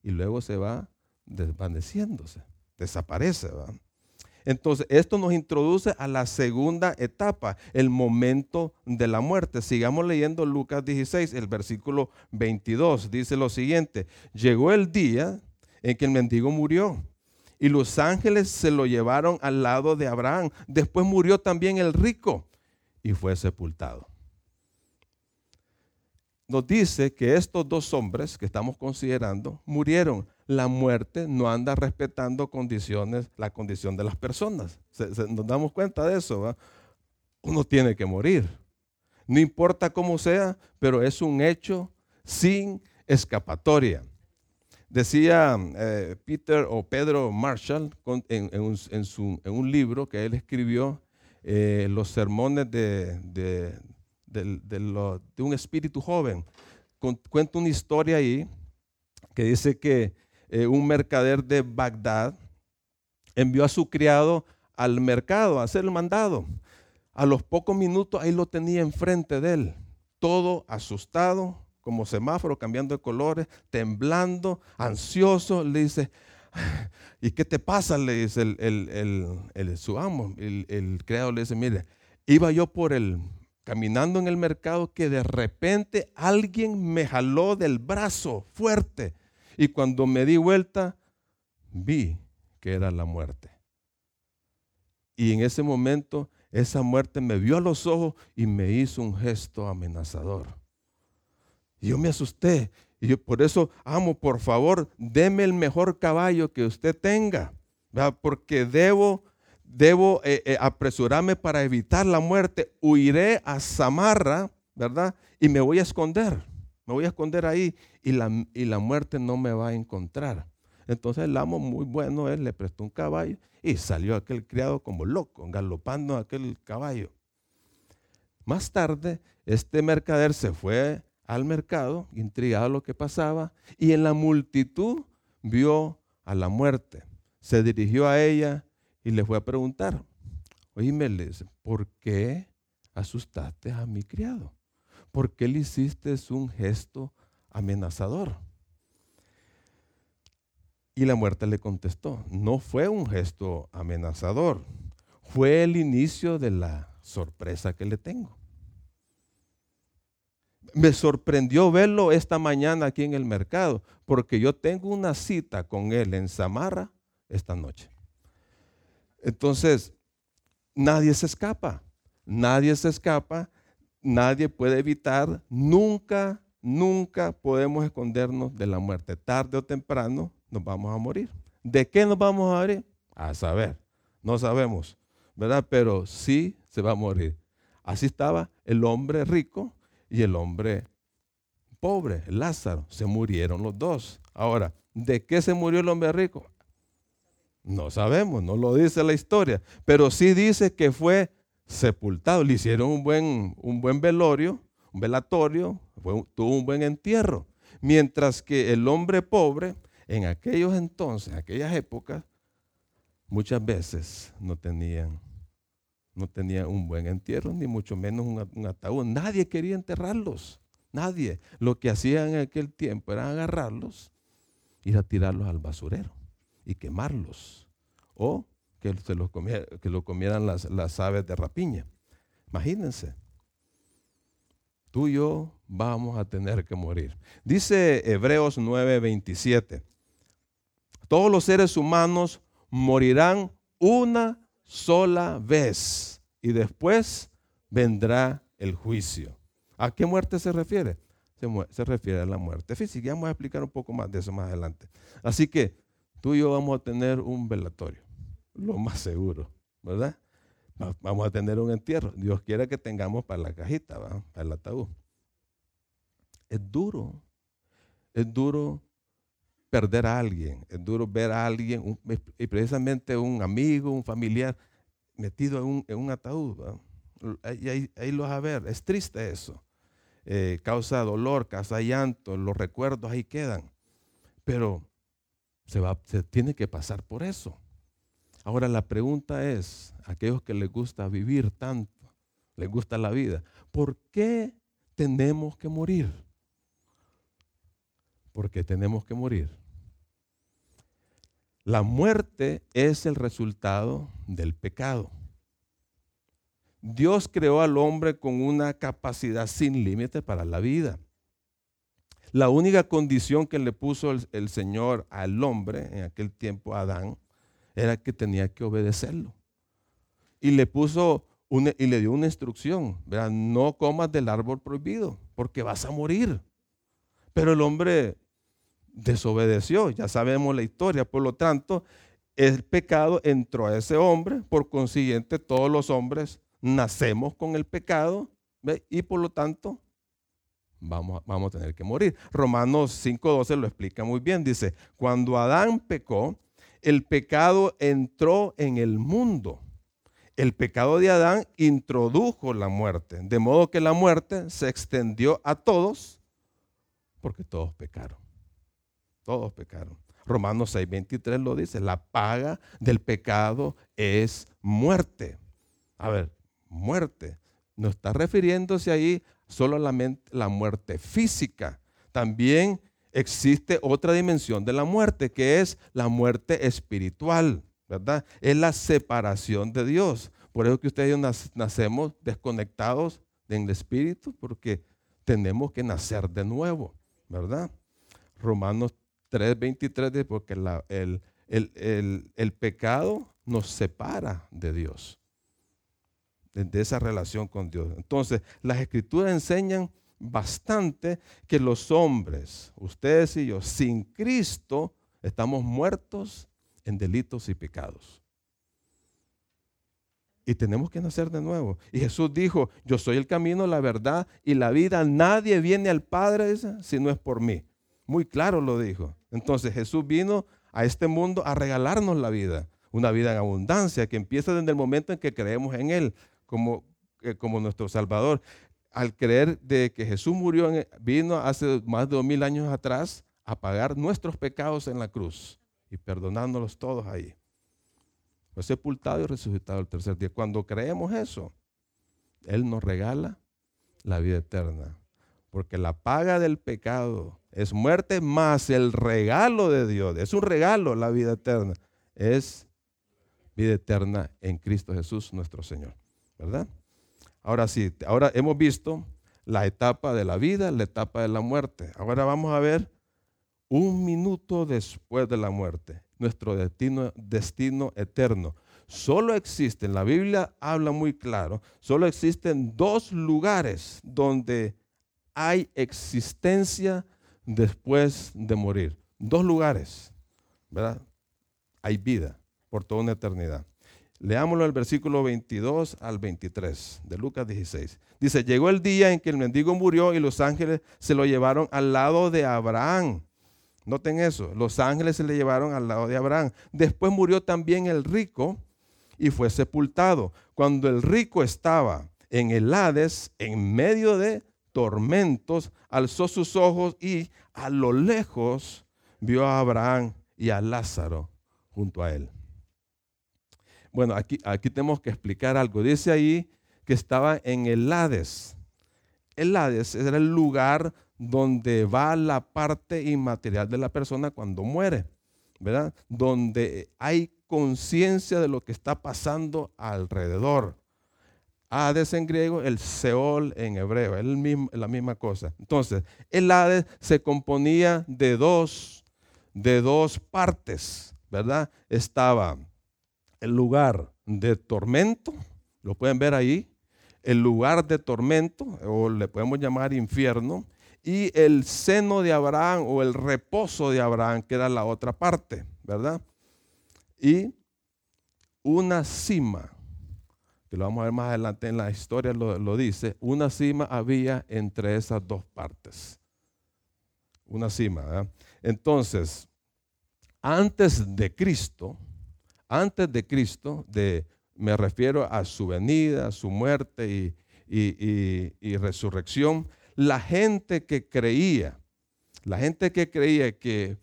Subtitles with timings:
[0.01, 0.89] y luego se va
[1.25, 2.43] desvaneciéndose,
[2.77, 3.47] desaparece.
[3.47, 3.73] ¿verdad?
[4.47, 9.61] Entonces, esto nos introduce a la segunda etapa, el momento de la muerte.
[9.61, 13.11] Sigamos leyendo Lucas 16, el versículo 22.
[13.11, 15.41] Dice lo siguiente, llegó el día
[15.83, 17.03] en que el mendigo murió
[17.59, 20.49] y los ángeles se lo llevaron al lado de Abraham.
[20.65, 22.47] Después murió también el rico
[23.03, 24.07] y fue sepultado.
[26.47, 32.49] Nos dice que estos dos hombres que estamos considerando murieron la muerte no anda respetando
[32.49, 34.79] condiciones, la condición de las personas.
[35.29, 36.55] nos damos cuenta de eso.
[37.41, 38.49] Uno tiene que morir.
[39.27, 41.91] No importa cómo sea, pero es un hecho
[42.23, 44.03] sin escapatoria.
[44.89, 47.93] Decía eh, Peter o Pedro Marshall
[48.29, 48.49] en,
[49.45, 51.01] un, libro que él escribió,
[51.43, 53.19] eh, Los sermones de,
[54.27, 56.45] de un espíritu joven.
[57.29, 58.47] Cuenta una historia ahí
[59.35, 60.13] que dice que
[60.49, 62.35] eh, un mercader de Bagdad
[63.35, 66.45] envió a su criado al mercado a hacer el mandado.
[67.13, 69.73] A los pocos minutos ahí lo tenía enfrente de él,
[70.19, 75.63] todo asustado, como semáforo, cambiando de colores, temblando, ansioso.
[75.63, 76.11] Le dice,
[77.21, 77.97] ¿y qué te pasa?
[77.97, 81.85] Le dice el, el, su amo, el, criado le dice, mire,
[82.25, 83.19] iba yo por el,
[83.63, 89.13] caminando en el mercado que de repente alguien me jaló del brazo fuerte
[89.57, 90.95] y cuando me di vuelta,
[91.71, 92.17] vi
[92.59, 93.49] que era la muerte.
[95.15, 99.17] Y en ese momento, esa muerte me vio a los ojos y me hizo un
[99.17, 100.47] gesto amenazador.
[101.81, 102.71] Y yo me asusté.
[102.99, 107.51] Y yo por eso, amo, por favor, deme el mejor caballo que usted tenga.
[108.21, 109.23] Porque debo,
[109.63, 112.71] debo eh, eh, apresurarme para evitar la muerte.
[112.79, 115.15] Huiré a Samarra, ¿verdad?
[115.39, 116.43] Y me voy a esconder
[116.87, 120.47] me voy a esconder ahí y la, y la muerte no me va a encontrar.
[120.87, 125.05] Entonces el amo muy bueno, él le prestó un caballo y salió aquel criado como
[125.05, 127.11] loco, galopando aquel caballo.
[128.45, 134.13] Más tarde, este mercader se fue al mercado, intrigado lo que pasaba, y en la
[134.13, 135.03] multitud
[135.43, 137.03] vio a la muerte.
[137.41, 138.65] Se dirigió a ella
[139.03, 140.05] y le fue a preguntar,
[140.73, 141.09] oíme,
[141.61, 142.47] ¿por qué
[142.93, 144.56] asustaste a mi criado?
[145.17, 147.11] ¿Por qué le hiciste un gesto
[147.49, 148.35] amenazador?
[150.93, 154.61] Y la muerte le contestó, no fue un gesto amenazador,
[155.23, 158.37] fue el inicio de la sorpresa que le tengo.
[160.75, 165.93] Me sorprendió verlo esta mañana aquí en el mercado, porque yo tengo una cita con
[165.93, 166.91] él en Samarra
[167.27, 167.89] esta noche.
[169.23, 169.93] Entonces,
[170.75, 171.81] nadie se escapa,
[172.23, 173.49] nadie se escapa
[174.07, 179.17] nadie puede evitar, nunca, nunca podemos escondernos de la muerte.
[179.17, 181.29] Tarde o temprano nos vamos a morir.
[181.61, 182.85] ¿De qué nos vamos a morir?
[183.13, 183.77] A saber,
[184.21, 184.97] no sabemos,
[185.35, 185.65] ¿verdad?
[185.69, 187.37] Pero sí se va a morir.
[187.83, 189.73] Así estaba el hombre rico
[190.09, 190.85] y el hombre
[191.81, 192.85] pobre, Lázaro.
[192.89, 194.21] Se murieron los dos.
[194.33, 196.49] Ahora, ¿de qué se murió el hombre rico?
[197.63, 201.29] No sabemos, no lo dice la historia, pero sí dice que fue
[201.67, 202.43] sepultado.
[202.43, 204.59] Le hicieron un buen, un buen velorio,
[204.91, 205.79] un velatorio,
[206.33, 207.45] tuvo un buen entierro.
[207.81, 209.75] Mientras que el hombre pobre,
[210.07, 212.23] en aquellos entonces, en aquellas épocas,
[213.27, 215.19] muchas veces no tenían,
[216.15, 219.05] no tenían un buen entierro, ni mucho menos un, un ataúd.
[219.05, 220.59] Nadie quería enterrarlos.
[220.91, 221.39] Nadie.
[221.59, 224.11] Lo que hacían en aquel tiempo era agarrarlos,
[224.83, 226.11] ir a tirarlos al basurero
[226.65, 227.67] y quemarlos.
[228.15, 228.45] O
[228.79, 231.85] que, se lo, que lo comieran las, las aves de rapiña.
[232.49, 233.15] Imagínense.
[234.91, 237.17] Tú y yo vamos a tener que morir.
[237.43, 239.83] Dice Hebreos 9:27.
[241.07, 247.29] Todos los seres humanos morirán una sola vez y después
[247.69, 249.37] vendrá el juicio.
[249.77, 250.97] ¿A qué muerte se refiere?
[251.39, 253.13] Se, se, refiere a la muerte física.
[253.13, 254.87] Vamos a explicar un poco más de eso más adelante.
[255.21, 255.75] Así que
[256.19, 258.06] tú y yo vamos a tener un velatorio
[258.57, 259.49] lo más seguro,
[259.81, 260.17] ¿verdad?
[261.01, 262.11] Vamos a tener un entierro.
[262.15, 264.87] Dios quiere que tengamos para la cajita, para el ataúd.
[266.49, 267.21] Es duro.
[268.13, 268.81] Es duro
[269.69, 270.65] perder a alguien.
[270.69, 271.99] Es duro ver a alguien,
[272.37, 274.55] y precisamente un amigo, un familiar,
[275.15, 276.79] metido en un, ataúd.
[277.41, 278.67] Ahí, ahí, lo vas a ver.
[278.67, 279.63] Es triste eso.
[280.25, 283.71] Eh, causa dolor, causa llanto, los recuerdos ahí quedan.
[284.43, 284.83] Pero
[285.65, 287.59] se, va, se tiene que pasar por eso.
[288.43, 291.91] Ahora la pregunta es, aquellos que les gusta vivir tanto,
[292.55, 294.53] les gusta la vida, ¿por qué
[294.95, 296.11] tenemos que morir?
[298.33, 299.49] Porque tenemos que morir.
[301.63, 305.11] La muerte es el resultado del pecado.
[306.81, 310.97] Dios creó al hombre con una capacidad sin límite para la vida.
[312.31, 317.17] La única condición que le puso el, Señor al hombre en aquel tiempo, Adán,
[317.77, 319.33] era que tenía que obedecerlo.
[320.41, 322.97] Y le puso y le dio una instrucción,
[323.31, 326.41] no comas del árbol prohibido, porque vas a morir.
[327.33, 328.17] Pero el hombre
[328.91, 331.83] desobedeció, ya sabemos la historia, por lo tanto,
[332.35, 338.29] el pecado entró a ese hombre, por consiguiente todos los hombres nacemos con el pecado
[338.89, 339.79] y por lo tanto
[340.79, 342.15] vamos, vamos a tener que morir.
[342.33, 346.35] Romanos 5.12 lo explica muy bien, dice, cuando Adán pecó,
[346.81, 349.61] el pecado entró en el mundo.
[350.35, 355.55] El pecado de Adán introdujo la muerte, de modo que la muerte se extendió a
[355.55, 356.19] todos
[357.21, 358.19] porque todos pecaron.
[359.23, 359.97] Todos pecaron.
[360.25, 365.37] Romanos 6:23 lo dice, la paga del pecado es muerte.
[365.97, 366.31] A ver,
[366.69, 367.37] muerte.
[367.75, 371.79] No está refiriéndose ahí solo a la, la muerte física.
[372.11, 372.81] También
[373.17, 378.23] existe otra dimensión de la muerte, que es la muerte espiritual, ¿verdad?
[378.41, 380.31] Es la separación de Dios.
[380.51, 381.17] Por eso que ustedes
[381.55, 384.83] nacemos desconectados del espíritu, porque
[385.25, 386.93] tenemos que nacer de nuevo,
[387.27, 387.71] ¿verdad?
[388.37, 388.93] Romanos
[389.31, 395.19] 3:23 dice, porque el, el, pecado nos separa de Dios,
[396.53, 397.93] de esa relación con Dios.
[397.97, 406.47] Entonces, las escrituras enseñan bastante que los hombres, ustedes y yo, sin Cristo, estamos muertos
[406.85, 408.23] en delitos y pecados.
[410.45, 411.77] Y tenemos que nacer de nuevo.
[411.91, 415.03] Y Jesús dijo, yo soy el camino, la verdad y la vida.
[415.03, 417.65] Nadie viene al Padre si no es por mí.
[418.05, 419.13] Muy claro lo dijo.
[419.29, 422.69] Entonces Jesús vino a este mundo a regalarnos la vida.
[422.91, 426.85] Una vida en abundancia que empieza desde el momento en que creemos en Él como,
[427.21, 428.41] eh, como nuestro Salvador
[428.97, 433.55] al creer de que Jesús murió, vino hace más de dos mil años atrás a
[433.55, 435.59] pagar nuestros pecados en la cruz
[435.91, 437.35] y perdonándolos todos ahí.
[438.55, 440.29] Fue sepultado y resucitado el tercer día.
[440.29, 441.53] Cuando creemos eso,
[442.43, 443.37] Él nos regala
[444.01, 444.97] la vida eterna.
[445.51, 450.17] Porque la paga del pecado es muerte más el regalo de Dios.
[450.17, 451.75] Es un regalo la vida eterna.
[452.15, 452.65] Es
[453.55, 455.93] vida eterna en Cristo Jesús nuestro Señor.
[456.39, 456.67] ¿Verdad?
[457.47, 459.05] Ahora sí, ahora hemos visto
[459.45, 461.93] la etapa de la vida, la etapa de la muerte.
[461.95, 462.91] Ahora vamos a ver
[463.69, 468.53] un minuto después de la muerte, nuestro destino, destino eterno.
[468.89, 474.75] Solo existen, la Biblia habla muy claro, solo existen dos lugares donde
[475.33, 477.05] hay existencia
[477.45, 478.97] después de morir.
[479.19, 480.11] Dos lugares,
[480.69, 481.01] ¿verdad?
[481.81, 482.37] Hay vida
[482.69, 483.65] por toda una eternidad.
[484.19, 487.99] Leámoslo el versículo 22 al 23 de Lucas 16.
[488.19, 491.67] Dice, llegó el día en que el mendigo murió y los ángeles se lo llevaron
[491.71, 493.21] al lado de Abraham.
[493.85, 496.51] Noten eso, los ángeles se le llevaron al lado de Abraham.
[496.71, 498.57] Después murió también el rico
[499.17, 500.33] y fue sepultado.
[500.55, 507.29] Cuando el rico estaba en el Hades, en medio de tormentos, alzó sus ojos y
[507.53, 508.85] a lo lejos
[509.19, 511.29] vio a Abraham y a Lázaro
[511.71, 512.29] junto a él.
[513.97, 515.81] Bueno, aquí, aquí tenemos que explicar algo.
[515.81, 516.47] Dice ahí
[516.85, 518.55] que estaba en el Hades.
[519.35, 525.05] El Hades era el lugar donde va la parte inmaterial de la persona cuando muere,
[525.59, 525.95] ¿verdad?
[526.07, 530.77] Donde hay conciencia de lo que está pasando alrededor.
[531.71, 534.25] Hades en griego, el Seol en hebreo, es
[534.73, 535.55] la misma cosa.
[535.57, 539.03] Entonces, el Hades se componía de dos,
[539.55, 541.71] de dos partes, ¿verdad?
[541.89, 542.59] Estaba
[543.39, 545.33] el lugar de tormento,
[545.81, 546.67] lo pueden ver ahí,
[547.23, 550.65] el lugar de tormento, o le podemos llamar infierno,
[551.03, 555.65] y el seno de Abraham o el reposo de Abraham, que era la otra parte,
[555.83, 556.21] ¿verdad?
[557.17, 557.53] Y
[558.63, 559.69] una cima,
[560.69, 563.85] que lo vamos a ver más adelante en la historia, lo, lo dice, una cima
[563.85, 566.19] había entre esas dos partes.
[567.45, 568.01] Una cima.
[568.01, 568.27] ¿verdad?
[568.61, 569.47] Entonces,
[570.41, 571.97] antes de Cristo,
[572.67, 574.25] antes de Cristo, de,
[574.55, 577.35] me refiero a su venida, su muerte y,
[577.69, 581.79] y, resurrección, la gente que creía,
[582.43, 583.97] la gente que creía que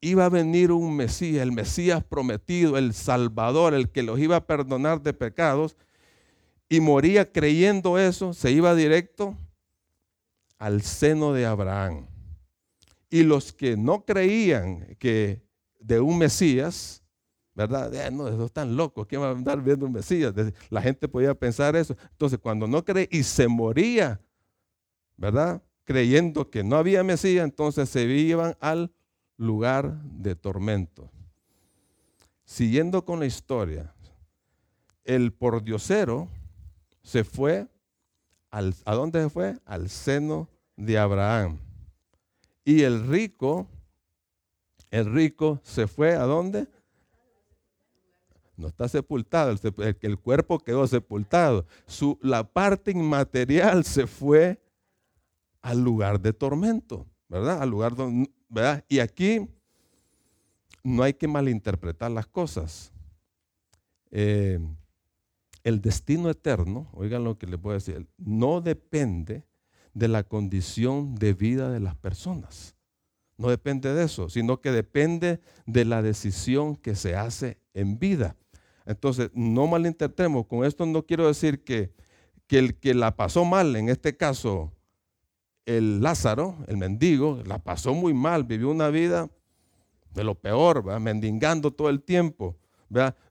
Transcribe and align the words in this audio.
iba 0.00 0.26
a 0.26 0.28
venir 0.28 0.72
un 0.72 0.96
Mesías, 0.96 1.42
el 1.42 1.52
Mesías 1.52 2.04
prometido, 2.04 2.76
el 2.76 2.92
Salvador, 2.92 3.74
el 3.74 3.90
que 3.90 4.02
los 4.02 4.18
iba 4.18 4.36
a 4.36 4.46
perdonar 4.46 5.02
de 5.02 5.12
pecados, 5.12 5.76
y 6.68 6.80
moría 6.80 7.30
creyendo 7.30 7.98
eso, 7.98 8.34
se 8.34 8.50
iba 8.50 8.74
directo 8.74 9.36
al 10.58 10.82
seno 10.82 11.32
de 11.32 11.46
Abraham. 11.46 12.06
Y 13.10 13.22
los 13.22 13.52
que 13.52 13.76
no 13.76 14.04
creían 14.04 14.96
que 14.98 15.42
de 15.78 16.00
un 16.00 16.18
Mesías, 16.18 17.03
¿verdad? 17.54 17.94
Eh, 17.94 18.10
no, 18.10 18.28
esos 18.28 18.46
están 18.46 18.76
locos, 18.76 19.06
¿quién 19.06 19.22
va 19.22 19.28
a 19.28 19.32
andar 19.32 19.62
viendo 19.62 19.86
un 19.86 19.92
Mesías? 19.92 20.34
La 20.70 20.82
gente 20.82 21.08
podía 21.08 21.34
pensar 21.34 21.76
eso. 21.76 21.96
Entonces, 22.10 22.38
cuando 22.38 22.66
no 22.66 22.84
cree 22.84 23.08
y 23.10 23.22
se 23.22 23.48
moría, 23.48 24.20
¿verdad? 25.16 25.62
Creyendo 25.84 26.50
que 26.50 26.64
no 26.64 26.76
había 26.76 27.04
Mesías, 27.04 27.44
entonces 27.44 27.88
se 27.88 28.04
iban 28.04 28.56
al 28.60 28.92
lugar 29.36 30.02
de 30.02 30.34
tormento. 30.34 31.10
Siguiendo 32.44 33.04
con 33.04 33.20
la 33.20 33.26
historia, 33.26 33.94
el 35.04 35.32
pordiosero 35.32 36.28
se 37.02 37.24
fue, 37.24 37.68
al, 38.50 38.74
¿a 38.84 38.94
dónde 38.94 39.22
se 39.22 39.30
fue? 39.30 39.58
Al 39.64 39.88
seno 39.88 40.48
de 40.76 40.98
Abraham. 40.98 41.58
Y 42.64 42.82
el 42.82 43.06
rico, 43.06 43.66
el 44.90 45.12
rico 45.12 45.60
se 45.62 45.86
fue 45.86 46.14
a 46.14 46.22
dónde? 46.22 46.66
No 48.56 48.68
está 48.68 48.88
sepultado, 48.88 49.54
el, 50.00 50.18
cuerpo 50.18 50.58
quedó 50.58 50.86
sepultado. 50.86 51.66
Su, 51.86 52.18
la 52.22 52.44
parte 52.44 52.92
inmaterial 52.92 53.84
se 53.84 54.06
fue 54.06 54.62
al 55.60 55.82
lugar 55.82 56.20
de 56.20 56.32
tormento, 56.32 57.06
¿verdad? 57.28 57.60
Al 57.62 57.70
lugar 57.70 57.96
donde, 57.96 58.30
¿verdad? 58.48 58.84
Y 58.88 59.00
aquí 59.00 59.48
no 60.84 61.02
hay 61.02 61.14
que 61.14 61.26
malinterpretar 61.26 62.10
las 62.10 62.26
cosas. 62.26 62.92
Eh, 64.10 64.60
el 65.64 65.80
destino 65.80 66.30
eterno, 66.30 66.88
oigan 66.92 67.24
lo 67.24 67.38
que 67.38 67.46
les 67.46 67.60
voy 67.60 67.72
a 67.72 67.74
decir, 67.74 68.06
no 68.18 68.60
depende 68.60 69.44
de 69.94 70.08
la 70.08 70.22
condición 70.22 71.14
de 71.14 71.32
vida 71.32 71.70
de 71.70 71.80
las 71.80 71.96
personas. 71.96 72.76
No 73.36 73.48
depende 73.48 73.92
de 73.92 74.04
eso, 74.04 74.28
sino 74.28 74.60
que 74.60 74.70
depende 74.70 75.40
de 75.66 75.84
la 75.84 76.02
decisión 76.02 76.76
que 76.76 76.94
se 76.94 77.16
hace 77.16 77.58
en 77.72 77.98
vida. 77.98 78.36
Entonces, 78.86 79.30
no 79.34 79.66
malinterpretemos. 79.66 80.46
Con 80.46 80.64
esto 80.64 80.84
no 80.86 81.04
quiero 81.04 81.26
decir 81.26 81.64
que, 81.64 81.92
que 82.46 82.58
el 82.58 82.78
que 82.78 82.94
la 82.94 83.16
pasó 83.16 83.44
mal, 83.44 83.76
en 83.76 83.88
este 83.88 84.16
caso 84.16 84.72
el 85.66 86.02
Lázaro, 86.02 86.56
el 86.66 86.76
mendigo, 86.76 87.40
la 87.46 87.58
pasó 87.58 87.94
muy 87.94 88.12
mal, 88.12 88.44
vivió 88.44 88.70
una 88.70 88.88
vida 88.88 89.30
de 90.12 90.24
lo 90.24 90.34
peor, 90.34 90.84
mendigando 91.00 91.70
todo 91.70 91.88
el 91.88 92.02
tiempo. 92.02 92.56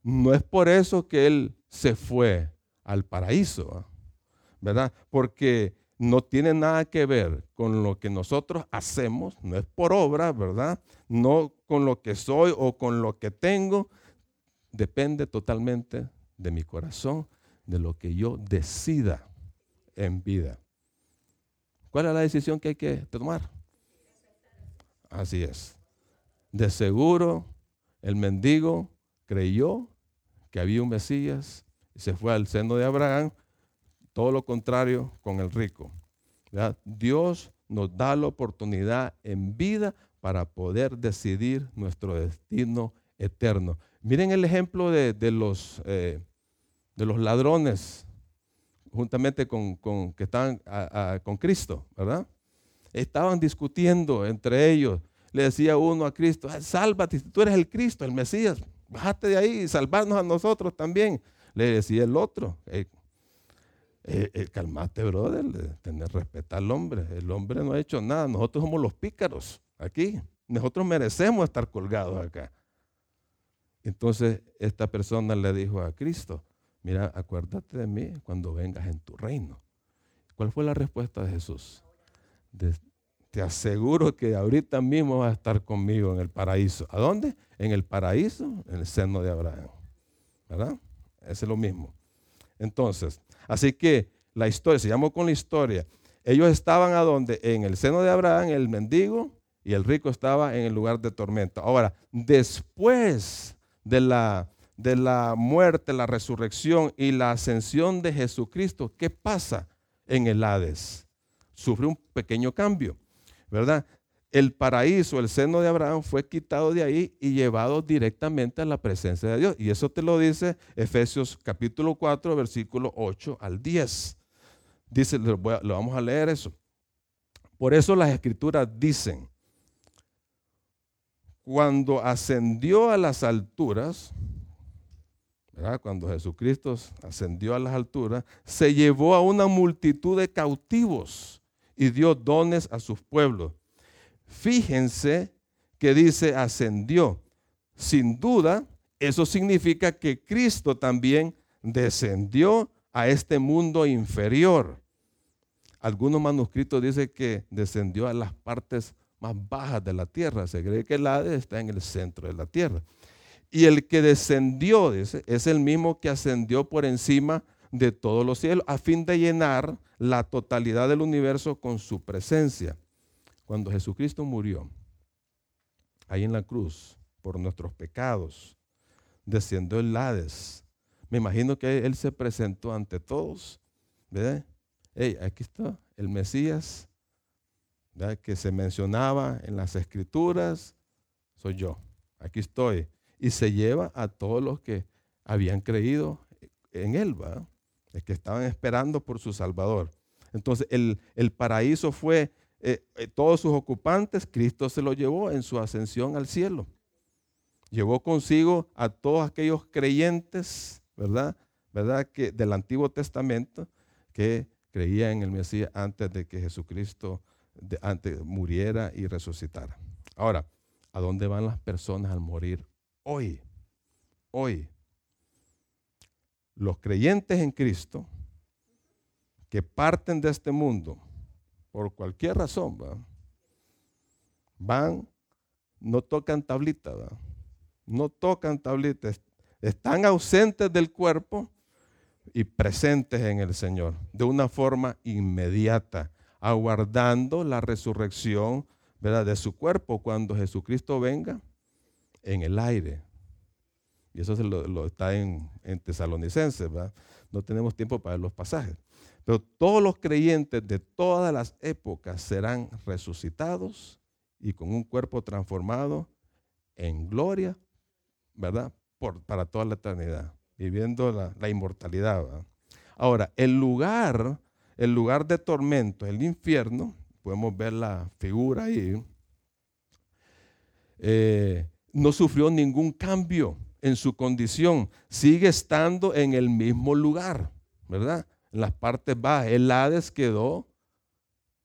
No 0.04 0.34
es 0.34 0.44
por 0.44 0.68
eso 0.68 1.08
que 1.08 1.28
él 1.28 1.56
se 1.70 1.96
fue 1.96 2.52
al 2.84 3.06
paraíso, 3.06 3.86
¿verdad? 4.60 4.92
Porque 5.10 5.76
no 5.98 6.22
tiene 6.22 6.54
nada 6.54 6.86
que 6.86 7.06
ver 7.06 7.46
con 7.54 7.84
lo 7.84 8.00
que 8.00 8.10
nosotros 8.10 8.66
hacemos, 8.72 9.38
no 9.42 9.56
es 9.56 9.64
por 9.64 9.94
obra, 9.94 10.34
¿verdad? 10.34 10.82
No 11.08 11.54
con 11.68 11.86
lo 11.86 12.02
que 12.02 12.16
soy 12.16 12.54
o 12.58 12.78
con 12.78 13.02
lo 13.02 13.20
que 13.20 13.32
tengo, 13.32 13.90
depende 14.74 15.26
totalmente 15.28 16.10
de 16.38 16.52
mi 16.52 16.64
corazón, 16.64 17.28
de 17.66 17.80
lo 17.80 17.98
que 17.98 18.14
yo 18.14 18.38
decida 18.38 19.26
en 19.96 20.22
vida. 20.22 20.60
¿Cuál 21.90 22.08
es 22.08 22.14
la 22.14 22.20
decisión 22.20 22.60
que 22.60 22.70
hay 22.70 22.76
que 22.76 22.98
tomar? 22.98 23.50
Así 25.10 25.44
es. 25.44 25.78
De 26.52 26.70
seguro, 26.70 27.46
el 28.02 28.16
mendigo 28.16 28.90
creyó 29.26 29.88
que 30.50 30.60
había 30.60 30.82
un 30.84 30.90
Mesías 30.90 31.66
y 31.96 32.00
se 32.00 32.16
fue 32.16 32.34
al 32.34 32.48
seno 32.48 32.76
de 32.76 32.86
Abraham. 32.86 33.32
Todo 34.12 34.32
lo 34.32 34.44
contrario 34.44 35.12
con 35.22 35.40
el 35.40 35.52
rico. 35.52 35.92
Dios 36.84 37.52
nos 37.68 37.96
da 37.96 38.16
la 38.16 38.28
oportunidad 38.28 39.14
en 39.24 39.56
vida 39.56 39.96
para 40.20 40.46
poder 40.46 40.98
decidir 40.98 41.70
nuestro 41.76 42.14
destino 42.16 42.94
eterno. 43.18 43.80
Miren 44.04 44.32
el 44.32 44.44
ejemplo 44.44 44.92
de, 44.92 45.32
los, 45.32 45.82
eh, 45.86 46.20
de 46.96 47.06
los 47.06 47.18
ladrones, 47.18 48.06
juntamente 48.92 49.48
con, 49.48 49.78
que 50.14 50.26
estaban 50.26 50.62
con 51.24 51.38
Cristo, 51.38 51.86
¿verdad? 51.96 52.28
Estaban 52.92 53.40
discutiendo 53.40 54.26
entre 54.26 54.72
ellos. 54.72 55.00
Le 55.32 55.44
decía 55.44 55.78
uno 55.78 56.06
a 56.06 56.14
Cristo, 56.14 56.50
sálvate, 56.60 57.22
tú 57.22 57.44
eres 57.44 57.54
el 57.54 57.70
Cristo, 57.70 58.04
el 58.04 58.12
Mesías, 58.12 58.62
bájate 58.90 59.30
de 59.30 59.38
ahí 59.38 59.60
y 59.62 59.68
salvarnos 59.70 60.18
a 60.18 60.24
nosotros 60.24 60.76
también. 60.76 61.22
Le 61.54 61.66
decía 61.68 62.04
el 62.04 62.18
otro, 62.18 62.58
eh, 62.66 62.86
eh, 64.04 64.48
calmate, 64.52 65.02
brother, 65.06 65.78
tener 65.82 66.10
respeto 66.10 66.58
al 66.58 66.70
hombre. 66.70 67.06
El 67.18 67.32
hombre 67.32 67.64
no 67.64 67.72
ha 67.72 67.80
hecho 67.80 68.02
nada, 68.02 68.28
nosotros 68.28 68.66
somos 68.66 68.82
los 68.82 68.94
pícaros 68.94 69.62
aquí. 69.78 70.20
Nosotros 70.46 70.86
merecemos 70.86 71.46
estar 71.46 71.70
colgados 71.72 72.22
acá. 72.22 72.52
Entonces 73.84 74.42
esta 74.60 74.88
persona 74.88 75.36
le 75.36 75.54
dijo 75.54 75.82
a 75.82 75.94
Cristo, 75.94 76.44
mira, 76.82 77.12
acuérdate 77.14 77.78
de 77.78 77.88
mí 77.88 78.14
cuando 78.24 78.54
vengas 78.54 78.88
en 78.88 79.00
tu 79.00 79.18
reino. 79.18 79.62
¿Cuál 80.36 80.52
fue 80.52 80.64
la 80.64 80.74
respuesta 80.74 81.24
de 81.24 81.32
Jesús? 81.32 81.84
te 83.32 83.42
aseguro 83.42 84.16
que 84.16 84.36
ahorita 84.36 84.80
mismo 84.80 85.18
vas 85.20 85.32
a 85.32 85.34
estar 85.34 85.66
conmigo 85.66 86.14
en 86.14 86.20
el 86.20 86.30
paraíso. 86.30 86.86
¿A 86.92 87.00
dónde? 87.00 87.36
En 87.58 87.72
el 87.72 87.84
paraíso, 87.84 88.64
en 88.68 88.76
el 88.76 88.86
seno 88.86 89.24
de 89.24 89.32
Abraham. 89.32 89.70
¿Verdad? 90.48 90.78
Es 91.28 91.42
lo 91.42 91.58
mismo. 91.58 91.96
Entonces, 92.60 93.20
así 93.48 93.74
que 93.74 94.12
la 94.36 94.48
historia, 94.48 94.78
se 94.78 94.88
llamó 94.88 95.12
con 95.12 95.26
la 95.26 95.32
historia. 95.32 95.88
Ellos 96.24 96.48
estaban 96.50 96.94
a 96.94 97.00
dónde? 97.00 97.40
En 97.42 97.64
el 97.64 97.76
seno 97.76 98.04
de 98.04 98.12
Abraham, 98.12 98.50
el 98.50 98.70
mendigo, 98.70 99.32
y 99.64 99.74
el 99.74 99.84
rico 99.84 100.10
estaba 100.10 100.56
en 100.56 100.66
el 100.66 100.74
lugar 100.74 101.00
de 101.00 101.10
tormenta. 101.10 101.62
Ahora, 101.62 101.94
después 102.12 103.56
de 103.84 104.02
la, 104.02 104.50
de 104.78 104.96
la 104.96 105.36
muerte, 105.38 105.94
la 105.94 106.06
resurrección 106.06 106.94
y 106.98 107.12
la 107.12 107.32
ascensión 107.32 108.02
de 108.02 108.14
Jesucristo, 108.14 108.94
¿qué 108.98 109.10
pasa 109.10 109.68
en 110.06 110.28
el 110.28 110.44
Hades? 110.44 111.08
Sufre 111.54 111.88
un 111.88 111.96
pequeño 112.14 112.52
cambio, 112.52 112.98
¿verdad? 113.50 113.86
El 114.32 114.52
paraíso, 114.52 115.20
el 115.20 115.30
seno 115.30 115.62
de 115.62 115.68
Abraham 115.68 116.02
fue 116.02 116.28
quitado 116.28 116.74
de 116.74 116.82
ahí 116.82 117.16
y 117.20 117.34
llevado 117.34 117.84
directamente 117.84 118.64
a 118.64 118.66
la 118.66 118.82
presencia 118.82 119.30
de 119.30 119.38
Dios. 119.38 119.56
Y 119.60 119.70
eso 119.70 119.92
te 119.92 120.02
lo 120.02 120.18
dice 120.18 120.58
Efesios 120.76 121.38
capítulo 121.44 121.94
4, 121.94 122.36
versículo 122.36 122.92
8 122.96 123.38
al 123.40 123.62
10. 123.62 124.18
Dice, 124.90 125.20
lo, 125.20 125.38
lo 125.38 125.74
vamos 125.76 125.96
a 125.96 126.02
leer 126.02 126.30
eso. 126.30 126.52
Por 127.60 127.76
eso 127.76 127.96
las 127.96 128.10
escrituras 128.10 128.68
dicen, 128.76 129.30
cuando 131.44 132.04
ascendió 132.04 132.90
a 132.90 132.98
las 132.98 133.24
alturas, 133.24 134.14
cuando 135.82 136.10
Jesucristo 136.10 136.76
ascendió 137.04 137.54
a 137.54 137.60
las 137.60 137.74
alturas, 137.74 138.24
se 138.44 138.74
llevó 138.74 139.14
a 139.14 139.22
una 139.22 139.48
multitud 139.48 140.20
de 140.20 140.32
cautivos 140.32 141.42
y 141.76 141.90
dio 141.90 142.16
dones 142.16 142.68
a 142.72 142.80
sus 142.80 143.02
pueblos. 143.02 143.52
Fíjense 144.26 145.32
que 145.78 145.94
dice 145.94 146.36
ascendió. 146.36 147.20
Sin 147.76 148.20
duda, 148.20 148.66
eso 149.00 149.26
significa 149.26 149.92
que 149.92 150.24
Cristo 150.24 150.78
también 150.78 151.36
descendió 151.62 152.70
a 152.92 153.08
este 153.08 153.38
mundo 153.38 153.86
inferior. 153.86 154.82
Algunos 155.80 156.22
manuscritos 156.22 156.82
dicen 156.82 157.12
que 157.14 157.44
descendió 157.50 158.08
a 158.08 158.14
las 158.14 158.34
partes 158.34 158.96
más 159.24 159.36
bajas 159.50 159.84
de 159.84 159.94
la 159.94 160.06
tierra. 160.06 160.46
Se 160.48 160.62
cree 160.62 160.84
que 160.84 160.96
el 160.96 161.08
Hades 161.08 161.32
está 161.32 161.62
en 161.62 161.70
el 161.70 161.82
centro 161.82 162.28
de 162.28 162.34
la 162.34 162.46
tierra. 162.46 162.84
Y 163.50 163.66
el 163.66 163.88
que 163.88 164.02
descendió, 164.02 164.94
es 164.94 165.48
el 165.48 165.60
mismo 165.60 166.00
que 166.00 166.10
ascendió 166.10 166.68
por 166.68 166.84
encima 166.84 167.44
de 167.72 167.92
todos 167.92 168.26
los 168.26 168.40
cielos, 168.40 168.66
a 168.68 168.78
fin 168.78 169.06
de 169.06 169.18
llenar 169.18 169.78
la 169.98 170.24
totalidad 170.24 170.90
del 170.90 171.02
universo 171.02 171.56
con 171.56 171.80
su 171.80 172.02
presencia. 172.02 172.78
Cuando 173.46 173.72
Jesucristo 173.72 174.26
murió 174.26 174.70
ahí 176.08 176.24
en 176.24 176.34
la 176.34 176.44
cruz 176.44 176.98
por 177.22 177.40
nuestros 177.40 177.72
pecados, 177.74 178.58
descendió 179.26 179.80
el 179.80 179.96
Hades 179.96 180.64
Me 181.10 181.18
imagino 181.18 181.58
que 181.58 181.86
él 181.86 181.96
se 181.96 182.12
presentó 182.12 182.74
ante 182.74 183.00
todos, 183.00 183.62
¿verdad? 184.10 184.44
Hey, 184.96 185.18
aquí 185.22 185.44
está 185.44 185.80
el 185.96 186.10
Mesías, 186.10 186.90
que 188.22 188.36
se 188.36 188.52
mencionaba 188.52 189.40
en 189.44 189.56
las 189.56 189.76
escrituras, 189.76 190.76
soy 191.36 191.56
yo, 191.56 191.78
aquí 192.20 192.40
estoy. 192.40 192.88
Y 193.20 193.30
se 193.30 193.52
lleva 193.52 193.92
a 193.96 194.08
todos 194.08 194.44
los 194.44 194.60
que 194.60 194.86
habían 195.24 195.62
creído 195.62 196.20
en 196.72 196.96
él, 196.96 197.14
¿verdad? 197.14 197.48
que 198.06 198.14
estaban 198.14 198.44
esperando 198.44 199.02
por 199.02 199.20
su 199.20 199.34
Salvador. 199.34 199.92
Entonces 200.34 200.68
el, 200.72 201.32
paraíso 201.32 201.92
fue 201.92 202.32
eh, 202.60 202.84
eh, 202.96 203.08
todos 203.08 203.42
sus 203.42 203.54
ocupantes, 203.54 204.28
Cristo 204.30 204.68
se 204.70 204.82
lo 204.82 204.94
llevó 204.94 205.30
en 205.30 205.44
su 205.44 205.60
ascensión 205.60 206.16
al 206.18 206.28
cielo. 206.28 206.66
Llevó 207.70 208.02
consigo 208.02 208.68
a 208.74 208.90
todos 208.90 209.28
aquellos 209.28 209.66
creyentes, 209.66 210.82
¿verdad? 210.96 211.36
¿verdad? 211.72 212.08
Que 212.12 212.32
del 212.32 212.54
Antiguo 212.54 212.90
Testamento 212.90 213.68
que 214.12 214.48
creían 214.72 215.12
en 215.12 215.24
el 215.24 215.32
Mesías 215.32 215.70
antes 215.74 216.12
de 216.12 216.28
que 216.28 216.40
Jesucristo 216.40 217.22
antes, 217.82 218.24
muriera 218.24 218.92
y 218.94 219.08
resucitara. 219.08 219.78
Ahora, 220.16 220.46
¿a 220.92 221.00
dónde 221.00 221.28
van 221.28 221.46
las 221.46 221.60
personas 221.60 222.12
al 222.12 222.20
morir 222.20 222.66
hoy? 223.04 223.42
Hoy. 224.32 224.70
Los 226.56 226.78
creyentes 226.78 227.40
en 227.40 227.52
Cristo 227.52 228.06
que 229.50 229.62
parten 229.62 230.22
de 230.22 230.30
este 230.30 230.52
mundo 230.52 231.00
por 231.74 231.92
cualquier 231.92 232.38
razón, 232.38 232.78
van, 234.60 235.10
no 235.80 236.04
tocan 236.04 236.44
tablita, 236.44 236.94
no 237.84 238.10
tocan 238.10 238.60
tablitas, 238.60 239.20
están 239.60 240.06
ausentes 240.06 240.72
del 240.72 240.92
cuerpo 240.92 241.50
y 242.32 242.44
presentes 242.44 243.22
en 243.22 243.40
el 243.40 243.56
Señor 243.56 243.96
de 244.14 244.24
una 244.24 244.48
forma 244.48 244.98
inmediata, 245.04 246.12
aguardando 246.44 247.46
la 247.46 247.62
resurrección 247.62 248.68
¿verdad? 249.00 249.26
de 249.26 249.38
su 249.38 249.56
cuerpo 249.56 250.04
cuando 250.04 250.36
Jesucristo 250.36 251.00
venga 251.00 251.40
en 252.22 252.42
el 252.44 252.60
aire. 252.60 253.02
Y 254.14 254.20
eso 254.20 254.36
lo, 254.44 254.86
está 254.86 255.16
en, 255.16 255.50
en 255.64 255.80
Tesalonicenses, 255.80 256.70
no 257.32 257.42
tenemos 257.44 257.74
tiempo 257.74 257.98
para 258.00 258.18
los 258.18 258.34
pasajes. 258.34 258.76
Pero 259.24 259.40
todos 259.40 259.82
los 259.82 259.96
creyentes 259.96 260.68
de 260.68 260.80
todas 260.80 261.34
las 261.34 261.56
épocas 261.62 262.22
serán 262.22 262.70
resucitados 262.86 264.02
y 264.38 264.52
con 264.52 264.70
un 264.74 264.84
cuerpo 264.84 265.22
transformado 265.22 266.10
en 266.76 267.10
gloria, 267.10 267.58
¿verdad? 268.34 268.74
Por, 269.00 269.22
para 269.22 269.46
toda 269.46 269.64
la 269.64 269.76
eternidad, 269.76 270.34
viviendo 270.58 271.34
la, 271.40 271.50
inmortalidad. 271.50 272.46
Ahora, 272.98 273.32
el 273.38 273.58
lugar, 273.58 274.42
el 274.78 274.94
lugar 274.94 275.26
de 275.28 275.38
tormento, 275.38 276.06
el 276.06 276.22
infierno, 276.22 276.96
podemos 277.22 277.56
ver 277.56 277.74
la 277.74 278.10
figura 278.18 278.66
ahí, 278.66 279.04
eh, 281.00 281.68
no 281.92 282.12
sufrió 282.12 282.50
ningún 282.50 282.92
cambio 282.92 283.58
en 283.82 283.96
su 283.96 284.16
condición, 284.16 284.90
sigue 285.10 285.48
estando 285.48 286.16
en 286.16 286.34
el 286.34 286.50
mismo 286.50 286.96
lugar, 286.96 287.52
¿verdad? 287.88 288.26
en 288.54 288.62
las 288.62 288.72
partes 288.72 289.20
bajas. 289.20 289.52
El 289.52 289.70
Hades 289.70 290.12
quedó 290.12 290.68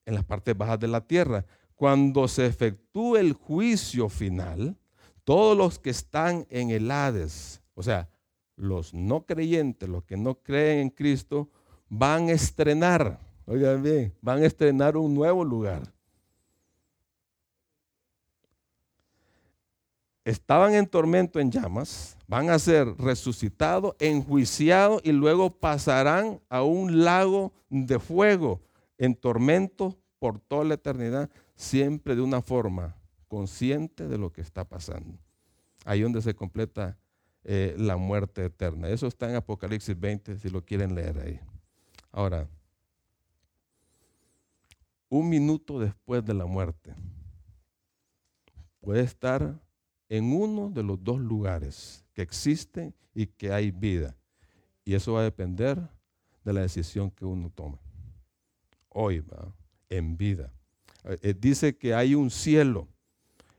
en 0.04 0.14
las 0.14 0.24
partes 0.24 0.56
bajas 0.56 0.80
de 0.80 0.88
la 0.88 1.06
tierra. 1.06 1.44
Cuando 1.76 2.26
se 2.26 2.46
efectúe 2.46 3.16
el 3.16 3.34
juicio 3.34 4.08
final, 4.08 4.76
todos 5.22 5.56
los 5.56 5.78
que 5.78 5.90
están 5.90 6.46
en 6.50 6.70
el 6.70 6.90
Hades, 6.90 7.62
o 7.74 7.82
sea, 7.82 8.08
los 8.56 8.92
no 8.92 9.24
creyentes, 9.24 9.88
los 9.88 10.02
que 10.02 10.16
no 10.16 10.42
creen 10.42 10.78
en 10.78 10.90
Cristo, 10.90 11.50
van 11.88 12.28
a 12.28 12.32
estrenar, 12.32 13.18
oigan 13.46 13.82
bien, 13.82 14.14
van 14.20 14.42
a 14.42 14.46
estrenar 14.46 14.96
un 14.96 15.14
nuevo 15.14 15.44
lugar. 15.44 15.82
estaban 20.28 20.74
en 20.74 20.86
tormento 20.86 21.40
en 21.40 21.50
llamas, 21.50 22.14
van 22.26 22.50
a 22.50 22.58
ser 22.58 22.86
resucitados, 22.98 23.96
enjuiciados 23.98 25.00
y 25.02 25.12
luego 25.12 25.48
pasarán 25.48 26.38
a 26.50 26.62
un 26.62 27.02
lago 27.02 27.54
de 27.70 27.98
fuego 27.98 28.60
en 28.98 29.14
tormento 29.14 29.96
por 30.18 30.38
toda 30.38 30.64
la 30.64 30.74
eternidad, 30.74 31.30
siempre 31.56 32.14
de 32.14 32.20
una 32.20 32.42
forma 32.42 32.94
consciente 33.26 34.06
de 34.06 34.18
lo 34.18 34.30
que 34.30 34.42
está 34.42 34.64
pasando. 34.68 35.18
Ahí 35.86 36.02
donde 36.02 36.20
se 36.20 36.34
completa 36.34 36.98
eh, 37.44 37.74
la 37.78 37.96
muerte 37.96 38.44
eterna. 38.44 38.90
Eso 38.90 39.06
está 39.06 39.30
en 39.30 39.36
Apocalipsis 39.36 39.98
20, 39.98 40.36
si 40.36 40.50
lo 40.50 40.62
quieren 40.62 40.94
leer 40.94 41.18
ahí. 41.20 41.40
Ahora, 42.10 42.48
un 45.08 45.28
minuto 45.28 45.78
después 45.78 46.24
de 46.24 46.34
la 46.34 46.46
muerte, 46.46 46.94
puede 48.80 49.02
estar 49.02 49.58
en 50.08 50.32
uno 50.32 50.70
de 50.70 50.82
los 50.82 51.02
dos 51.02 51.20
lugares 51.20 52.04
que 52.14 52.22
existen 52.22 52.94
y 53.14 53.26
que 53.26 53.52
hay 53.52 53.70
vida. 53.70 54.16
Y 54.84 54.94
eso 54.94 55.14
va 55.14 55.20
a 55.20 55.24
depender 55.24 55.78
de 56.44 56.52
la 56.52 56.62
decisión 56.62 57.10
que 57.10 57.24
uno 57.24 57.50
tome. 57.50 57.78
Hoy, 58.88 59.22
en 59.90 60.16
vida. 60.16 60.52
Eh, 61.04 61.18
eh, 61.22 61.34
dice 61.38 61.76
que 61.76 61.94
hay 61.94 62.14
un 62.14 62.30
cielo. 62.30 62.88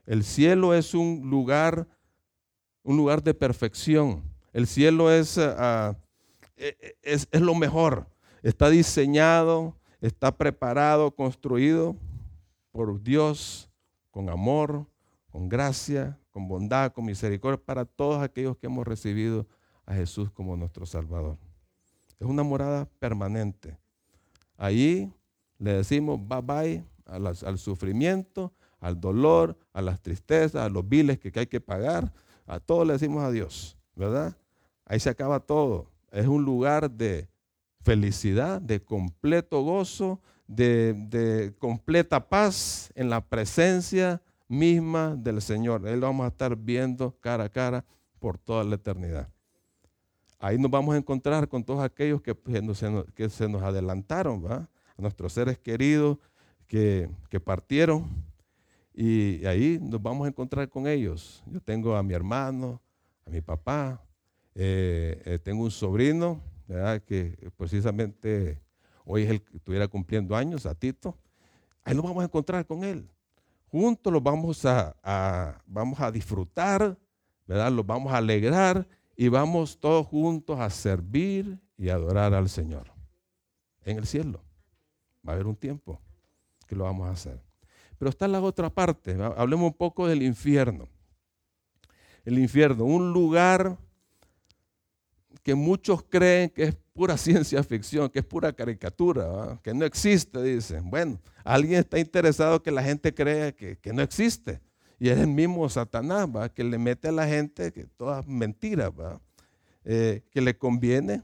El 0.06 0.24
cielo 0.24 0.74
es 0.74 0.94
un 0.94 1.30
lugar, 1.30 1.86
un 2.82 2.96
lugar 2.96 3.22
de 3.22 3.34
perfección. 3.34 4.22
El 4.52 4.66
cielo 4.66 5.10
es, 5.10 5.38
ah, 5.38 5.96
eh, 6.56 6.96
es, 7.02 7.28
es 7.30 7.40
lo 7.40 7.54
mejor. 7.54 8.08
Está 8.42 8.70
diseñado, 8.70 9.76
está 10.00 10.36
preparado, 10.36 11.10
construido 11.10 11.96
por 12.72 13.02
Dios 13.02 13.68
con 14.10 14.30
amor, 14.30 14.86
con 15.30 15.48
gracia, 15.48 16.18
con 16.30 16.48
bondad, 16.48 16.92
con 16.92 17.04
misericordia 17.04 17.62
para 17.62 17.84
todos 17.84 18.22
aquellos 18.22 18.56
que 18.56 18.66
hemos 18.66 18.86
recibido 18.86 19.46
a 19.84 19.94
Jesús 19.94 20.30
como 20.30 20.56
nuestro 20.56 20.86
Salvador. 20.86 21.36
Es 22.18 22.26
una 22.26 22.42
morada 22.42 22.86
permanente. 22.98 23.76
Ahí 24.56 25.12
le 25.58 25.74
decimos 25.74 26.18
bye 26.20 26.40
bye 26.40 26.84
al 27.06 27.58
sufrimiento, 27.58 28.52
al 28.78 29.00
dolor, 29.00 29.58
a 29.72 29.82
las 29.82 30.00
tristezas, 30.00 30.62
a 30.62 30.68
los 30.68 30.88
biles 30.88 31.18
que 31.18 31.32
hay 31.38 31.46
que 31.46 31.60
pagar. 31.60 32.12
A 32.46 32.60
todos 32.60 32.86
le 32.86 32.94
decimos 32.94 33.22
adiós, 33.22 33.76
¿verdad? 33.94 34.36
Ahí 34.84 34.98
se 34.98 35.10
acaba 35.10 35.40
todo. 35.40 35.90
Es 36.10 36.26
un 36.26 36.44
lugar 36.44 36.90
de 36.90 37.28
felicidad, 37.82 38.60
de 38.60 38.82
completo 38.82 39.62
gozo, 39.62 40.20
de, 40.46 41.54
completa 41.58 42.28
paz 42.28 42.92
en 42.94 43.08
la 43.08 43.20
presencia 43.20 44.20
misma 44.48 45.14
del 45.16 45.40
Señor. 45.40 45.86
Él 45.86 46.00
lo 46.00 46.06
vamos 46.06 46.24
a 46.24 46.28
estar 46.28 46.56
viendo 46.56 47.16
cara 47.20 47.44
a 47.44 47.48
cara 47.48 47.84
por 48.18 48.38
toda 48.38 48.64
la 48.64 48.74
eternidad. 48.74 49.28
Ahí 50.38 50.58
nos 50.58 50.70
vamos 50.70 50.94
a 50.94 50.98
encontrar 50.98 51.48
con 51.48 51.62
todos 51.62 51.82
aquellos 51.82 52.22
que, 52.22 52.34
que 53.14 53.28
se 53.28 53.48
nos 53.48 53.62
adelantaron, 53.62 54.44
¿va? 54.44 54.68
a 54.96 55.02
nuestros 55.02 55.32
seres 55.32 55.58
queridos 55.58 56.18
que, 56.66 57.10
partieron. 57.44 58.06
Y 58.94 59.44
ahí 59.46 59.78
nos 59.80 60.00
vamos 60.00 60.26
a 60.26 60.28
encontrar 60.28 60.68
con 60.68 60.86
ellos. 60.86 61.42
Yo 61.46 61.60
tengo 61.60 61.96
a 61.96 62.02
mi 62.02 62.14
hermano, 62.14 62.80
a 63.26 63.30
mi 63.30 63.40
papá, 63.40 64.02
eh, 64.54 65.20
eh, 65.24 65.38
tengo 65.38 65.64
un 65.64 65.70
sobrino, 65.70 66.40
que 67.06 67.50
precisamente 67.56 68.60
hoy 69.04 69.22
es 69.22 69.30
el 69.30 69.42
que 69.42 69.56
estuviera 69.56 69.88
cumpliendo 69.88 70.36
años, 70.36 70.66
a 70.66 70.74
Tito. 70.74 71.16
Ahí 71.84 71.94
nos 71.94 72.04
vamos 72.04 72.22
a 72.22 72.26
encontrar 72.26 72.66
con 72.66 72.84
él 72.84 73.08
juntos 73.70 74.12
los 74.12 74.22
vamos 74.22 74.64
a, 74.64 75.62
vamos 75.66 76.00
a 76.00 76.10
disfrutar, 76.10 76.98
¿verdad? 77.46 77.70
Los 77.72 77.86
vamos 77.86 78.12
a 78.12 78.18
alegrar 78.18 78.86
y 79.16 79.28
vamos 79.28 79.78
todos 79.78 80.06
juntos 80.06 80.58
a 80.58 80.68
servir 80.70 81.58
y 81.76 81.88
adorar 81.88 82.34
al 82.34 82.48
Señor. 82.48 82.92
En 83.84 83.98
el 83.98 84.06
cielo. 84.06 84.42
Va 85.26 85.32
a 85.32 85.34
haber 85.34 85.46
un 85.46 85.56
tiempo 85.56 86.00
que 86.66 86.74
lo 86.74 86.84
vamos 86.84 87.08
a 87.08 87.12
hacer. 87.12 87.40
Pero 87.98 88.08
está 88.08 88.26
la 88.28 88.40
otra 88.40 88.70
parte. 88.70 89.16
Hablemos 89.36 89.66
un 89.68 89.76
poco 89.76 90.06
del 90.06 90.22
infierno. 90.22 90.88
El 92.24 92.38
infierno, 92.38 92.84
un 92.84 93.12
lugar 93.12 93.78
que 95.42 95.54
muchos 95.54 96.02
creen 96.02 96.50
que 96.50 96.64
es 96.64 96.76
pura 96.92 97.16
ciencia 97.16 97.62
ficción, 97.62 98.08
que 98.10 98.20
es 98.20 98.24
pura 98.24 98.52
caricatura, 98.52 99.58
que 99.62 99.74
no 99.74 99.84
existe, 99.84 100.42
dicen. 100.42 100.90
Bueno, 100.90 101.20
alguien 101.44 101.80
está 101.80 101.98
interesado 101.98 102.62
que 102.62 102.70
la 102.70 102.82
gente 102.82 103.14
crea 103.14 103.52
que, 103.52 103.78
no 103.92 104.02
existe. 104.02 104.60
Y 104.98 105.08
es 105.08 105.18
el 105.18 105.28
mismo 105.28 105.66
Satanás, 105.68 106.28
¿va? 106.28 106.50
que 106.50 106.62
le 106.62 106.76
mete 106.76 107.08
a 107.08 107.12
la 107.12 107.26
gente 107.26 107.72
que 107.72 107.84
todas 107.84 108.26
mentiras, 108.26 108.92
eh, 109.84 110.22
que 110.30 110.42
le 110.42 110.58
conviene 110.58 111.22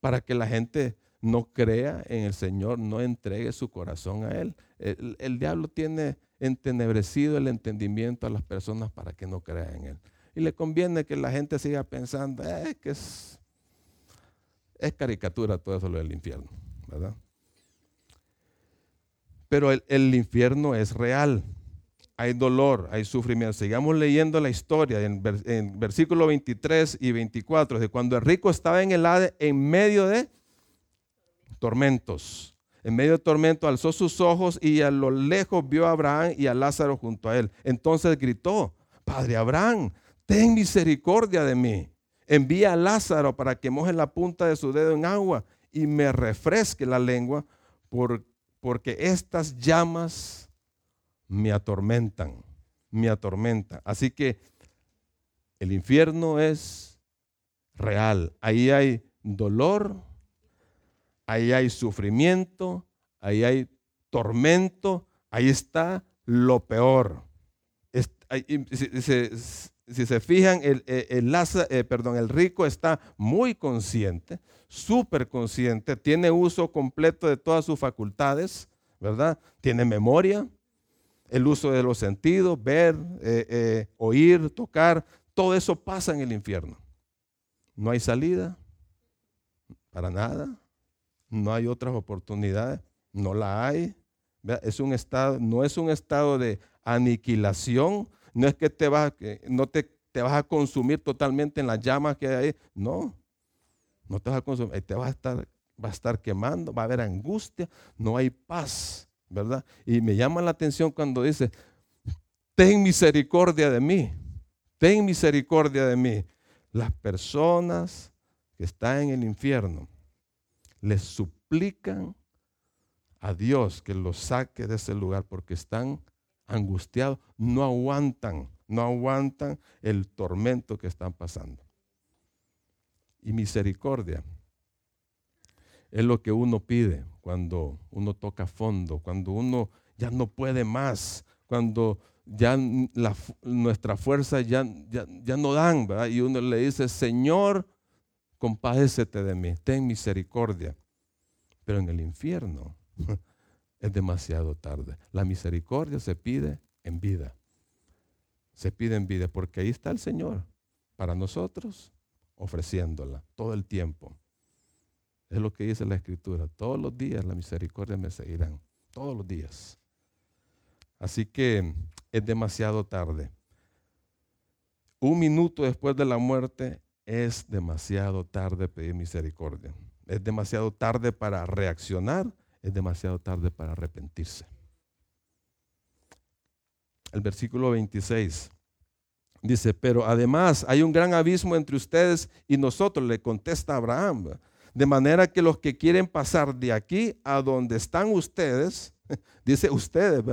para 0.00 0.20
que 0.20 0.34
la 0.34 0.46
gente 0.46 0.94
no 1.22 1.50
crea 1.50 2.04
en 2.06 2.24
el 2.24 2.34
Señor, 2.34 2.78
no 2.78 3.00
entregue 3.00 3.50
su 3.52 3.70
corazón 3.70 4.24
a 4.24 4.32
Él. 4.32 4.54
El, 4.78 5.16
el, 5.18 5.38
diablo 5.38 5.68
tiene 5.68 6.18
entenebrecido 6.38 7.38
el 7.38 7.48
entendimiento 7.48 8.26
a 8.26 8.30
las 8.30 8.42
personas 8.42 8.90
para 8.90 9.14
que 9.14 9.26
no 9.26 9.40
crean 9.40 9.74
en 9.76 9.84
Él. 9.84 9.98
Y 10.34 10.40
le 10.40 10.52
conviene 10.52 11.06
que 11.06 11.16
la 11.16 11.30
gente 11.30 11.58
siga 11.58 11.82
pensando, 11.82 12.42
eh, 12.44 12.76
que 12.78 12.90
es 12.90 13.40
es 14.84 14.92
caricatura 14.92 15.58
todo 15.58 15.76
eso 15.76 15.88
lo 15.88 15.98
del 15.98 16.12
infierno, 16.12 16.48
¿verdad? 16.88 17.14
Pero 19.48 19.70
el, 19.70 20.14
infierno 20.14 20.74
es 20.74 20.92
real 20.92 21.44
hay 22.16 22.32
dolor, 22.32 22.88
hay 22.92 23.04
sufrimiento. 23.04 23.52
Sigamos 23.54 23.96
leyendo 23.96 24.40
la 24.40 24.48
historia 24.48 25.00
en, 25.00 25.22
versículo 25.80 26.28
23 26.28 26.98
y 27.00 27.12
24, 27.12 27.78
de 27.78 27.88
cuando 27.88 28.16
el 28.16 28.22
rico 28.22 28.50
estaba 28.50 28.82
en 28.82 28.92
el 28.92 29.04
Hades 29.04 29.34
en 29.38 29.68
medio 29.68 30.06
de 30.06 30.28
tormentos. 31.58 32.54
En 32.84 32.94
medio 32.94 33.12
de 33.12 33.18
tormento 33.18 33.66
alzó 33.66 33.92
sus 33.92 34.20
ojos 34.20 34.58
y 34.60 34.82
a 34.82 34.90
lo 34.90 35.10
lejos 35.10 35.68
vio 35.68 35.86
a 35.86 35.90
Abraham 35.90 36.34
y 36.36 36.46
a 36.46 36.54
Lázaro 36.54 36.96
junto 36.96 37.28
a 37.30 37.38
él. 37.38 37.50
Entonces 37.64 38.16
gritó, 38.18 38.74
Padre 39.04 39.36
Abraham, 39.36 39.90
ten 40.26 40.54
misericordia 40.54 41.42
de 41.44 41.54
mí. 41.54 41.88
Envía 42.26 42.72
a 42.72 42.76
Lázaro 42.76 43.36
para 43.36 43.60
que 43.60 43.70
moje 43.70 43.92
la 43.92 44.12
punta 44.12 44.46
de 44.46 44.56
su 44.56 44.72
dedo 44.72 44.92
en 44.92 45.04
agua 45.04 45.44
y 45.72 45.86
me 45.86 46.12
refresque 46.12 46.86
la 46.86 46.98
lengua, 46.98 47.44
porque 48.60 48.96
estas 48.98 49.58
llamas 49.58 50.50
me 51.28 51.52
atormentan, 51.52 52.44
me 52.90 53.08
atormentan. 53.08 53.80
Así 53.84 54.10
que 54.10 54.40
el 55.58 55.72
infierno 55.72 56.40
es 56.40 57.00
real. 57.74 58.36
Ahí 58.40 58.70
hay 58.70 59.04
dolor, 59.22 60.00
ahí 61.26 61.52
hay 61.52 61.70
sufrimiento, 61.70 62.86
ahí 63.20 63.44
hay 63.44 63.68
tormento, 64.10 65.06
ahí 65.30 65.48
está 65.48 66.04
lo 66.24 66.66
peor. 66.66 67.24
Si, 69.86 70.06
se 70.06 70.20
fijan, 70.20 70.60
el, 70.62 70.82
el, 70.86 71.34
eh, 71.68 71.84
perdón, 71.84 72.16
el 72.16 72.28
rico 72.28 72.64
está 72.64 73.00
muy 73.18 73.54
consciente, 73.54 74.40
súper 74.66 75.28
consciente, 75.28 75.96
tiene 75.96 76.30
uso 76.30 76.72
completo 76.72 77.28
de 77.28 77.36
todas 77.36 77.66
sus 77.66 77.78
facultades, 77.78 78.68
¿verdad? 78.98 79.38
Tiene 79.60 79.84
memoria, 79.84 80.48
el 81.28 81.46
uso 81.46 81.70
de 81.70 81.82
los 81.82 81.98
sentidos, 81.98 82.62
ver, 82.62 82.96
eh, 83.20 83.46
eh, 83.48 83.88
oír, 83.96 84.50
tocar, 84.50 85.04
todo 85.34 85.54
eso 85.54 85.76
pasa 85.76 86.14
en 86.14 86.20
el 86.20 86.32
infierno. 86.32 86.78
No 87.74 87.90
hay 87.90 88.00
salida 88.00 88.56
para 89.90 90.10
nada, 90.10 90.58
no 91.28 91.52
hay 91.52 91.66
otras 91.66 91.94
oportunidades, 91.94 92.80
no 93.12 93.34
la 93.34 93.66
hay. 93.66 93.94
Es 94.62 94.80
un 94.80 94.92
estado, 94.92 95.38
no 95.40 95.64
es 95.64 95.76
un 95.76 95.90
estado 95.90 96.38
de 96.38 96.60
aniquilación, 96.84 98.08
no 98.34 98.46
es 98.46 98.54
que 98.54 98.68
te 98.68 98.88
vas, 98.88 99.14
no 99.48 99.66
te, 99.66 99.84
te 100.12 100.20
vas 100.20 100.34
a 100.34 100.42
consumir 100.42 101.02
totalmente 101.02 101.62
en 101.62 101.66
las 101.66 101.80
llamas 101.80 102.16
que 102.18 102.28
hay 102.28 102.34
ahí, 102.34 102.56
no, 102.74 103.14
no 104.06 104.20
te 104.20 104.28
vas 104.28 104.40
a 104.40 104.42
consumir, 104.42 104.82
te 104.82 104.94
vas 104.94 105.06
a 105.06 105.10
estar, 105.10 105.48
va 105.82 105.88
a 105.88 105.92
estar 105.92 106.20
quemando, 106.20 106.74
va 106.74 106.82
a 106.82 106.84
haber 106.84 107.00
angustia, 107.00 107.68
no 107.96 108.16
hay 108.18 108.28
paz. 108.28 109.08
¿verdad? 109.34 109.64
Y 109.84 110.00
me 110.00 110.16
llama 110.16 110.40
la 110.40 110.52
atención 110.52 110.90
cuando 110.90 111.22
dice, 111.22 111.50
ten 112.54 112.82
misericordia 112.82 113.70
de 113.70 113.80
mí, 113.80 114.12
ten 114.78 115.04
misericordia 115.04 115.86
de 115.86 115.96
mí. 115.96 116.24
Las 116.72 116.92
personas 116.92 118.12
que 118.56 118.64
están 118.64 119.02
en 119.02 119.10
el 119.10 119.24
infierno 119.24 119.88
les 120.80 121.02
suplican 121.02 122.14
a 123.20 123.34
Dios 123.34 123.82
que 123.82 123.94
los 123.94 124.18
saque 124.18 124.66
de 124.66 124.76
ese 124.76 124.94
lugar 124.94 125.24
porque 125.24 125.54
están 125.54 126.00
angustiados, 126.46 127.18
no 127.36 127.62
aguantan, 127.64 128.48
no 128.66 128.82
aguantan 128.82 129.58
el 129.82 130.08
tormento 130.08 130.78
que 130.78 130.86
están 130.86 131.12
pasando. 131.12 131.62
Y 133.22 133.32
misericordia 133.32 134.22
es 135.90 136.04
lo 136.04 136.20
que 136.22 136.32
uno 136.32 136.60
pide 136.60 137.04
cuando 137.20 137.78
uno 137.90 138.14
toca 138.14 138.46
fondo, 138.46 138.98
cuando 138.98 139.32
uno 139.32 139.70
ya 139.96 140.10
no 140.10 140.26
puede 140.26 140.64
más, 140.64 141.24
cuando 141.46 141.98
ya 142.26 142.56
nuestra 143.42 143.96
fuerza 143.96 144.40
ya, 144.40 144.64
ya, 144.90 145.36
no 145.36 145.52
dan, 145.52 145.86
¿verdad? 145.86 146.06
Y 146.06 146.20
uno 146.20 146.40
le 146.40 146.58
dice, 146.58 146.88
Señor, 146.88 147.66
compadécete 148.38 149.22
de 149.22 149.34
mí, 149.34 149.54
ten 149.62 149.86
misericordia. 149.86 150.76
Pero 151.64 151.78
en 151.78 151.88
el 151.88 152.00
infierno 152.00 152.76
es 153.84 153.92
demasiado 153.92 154.54
tarde. 154.54 154.96
La 155.12 155.26
misericordia 155.26 156.00
se 156.00 156.16
pide 156.16 156.58
en 156.84 157.00
vida. 157.00 157.36
Se 158.54 158.72
pide 158.72 158.96
en 158.96 159.06
vida 159.06 159.28
porque 159.28 159.60
ahí 159.60 159.68
está 159.68 159.90
el 159.90 159.98
Señor 159.98 160.46
para 160.96 161.14
nosotros 161.14 161.92
ofreciéndola 162.36 163.22
todo 163.34 163.52
el 163.52 163.66
tiempo. 163.66 164.16
Es 165.28 165.38
lo 165.38 165.52
que 165.52 165.64
dice 165.64 165.84
la 165.84 165.96
escritura. 165.96 166.48
Todos 166.48 166.80
los 166.80 166.96
días 166.96 167.26
la 167.26 167.34
misericordia 167.34 167.98
me 167.98 168.10
seguirán. 168.10 168.58
Todos 168.90 169.14
los 169.14 169.28
días. 169.28 169.78
Así 170.98 171.26
que 171.26 171.74
es 172.10 172.24
demasiado 172.24 172.86
tarde. 172.86 173.30
Un 174.98 175.18
minuto 175.18 175.62
después 175.62 175.94
de 175.94 176.06
la 176.06 176.16
muerte 176.16 176.80
es 177.04 177.46
demasiado 177.50 178.24
tarde 178.24 178.66
pedir 178.66 178.94
misericordia. 178.94 179.74
Es 180.06 180.24
demasiado 180.24 180.72
tarde 180.72 181.12
para 181.12 181.44
reaccionar. 181.44 182.32
Es 182.64 182.72
demasiado 182.72 183.18
tarde 183.18 183.50
para 183.50 183.72
arrepentirse. 183.72 184.46
El 187.12 187.20
versículo 187.20 187.70
26 187.70 188.50
dice, 189.42 189.74
pero 189.74 190.06
además 190.06 190.64
hay 190.66 190.82
un 190.82 190.90
gran 190.90 191.12
abismo 191.12 191.54
entre 191.56 191.76
ustedes 191.76 192.30
y 192.48 192.56
nosotros, 192.56 193.06
le 193.06 193.20
contesta 193.20 193.76
Abraham. 193.76 194.38
De 194.72 194.86
manera 194.86 195.26
que 195.26 195.42
los 195.42 195.58
que 195.58 195.76
quieren 195.76 196.06
pasar 196.06 196.54
de 196.54 196.72
aquí 196.72 197.20
a 197.22 197.42
donde 197.42 197.76
están 197.76 198.10
ustedes, 198.10 198.94
dice 199.44 199.68
ustedes, 199.68 200.24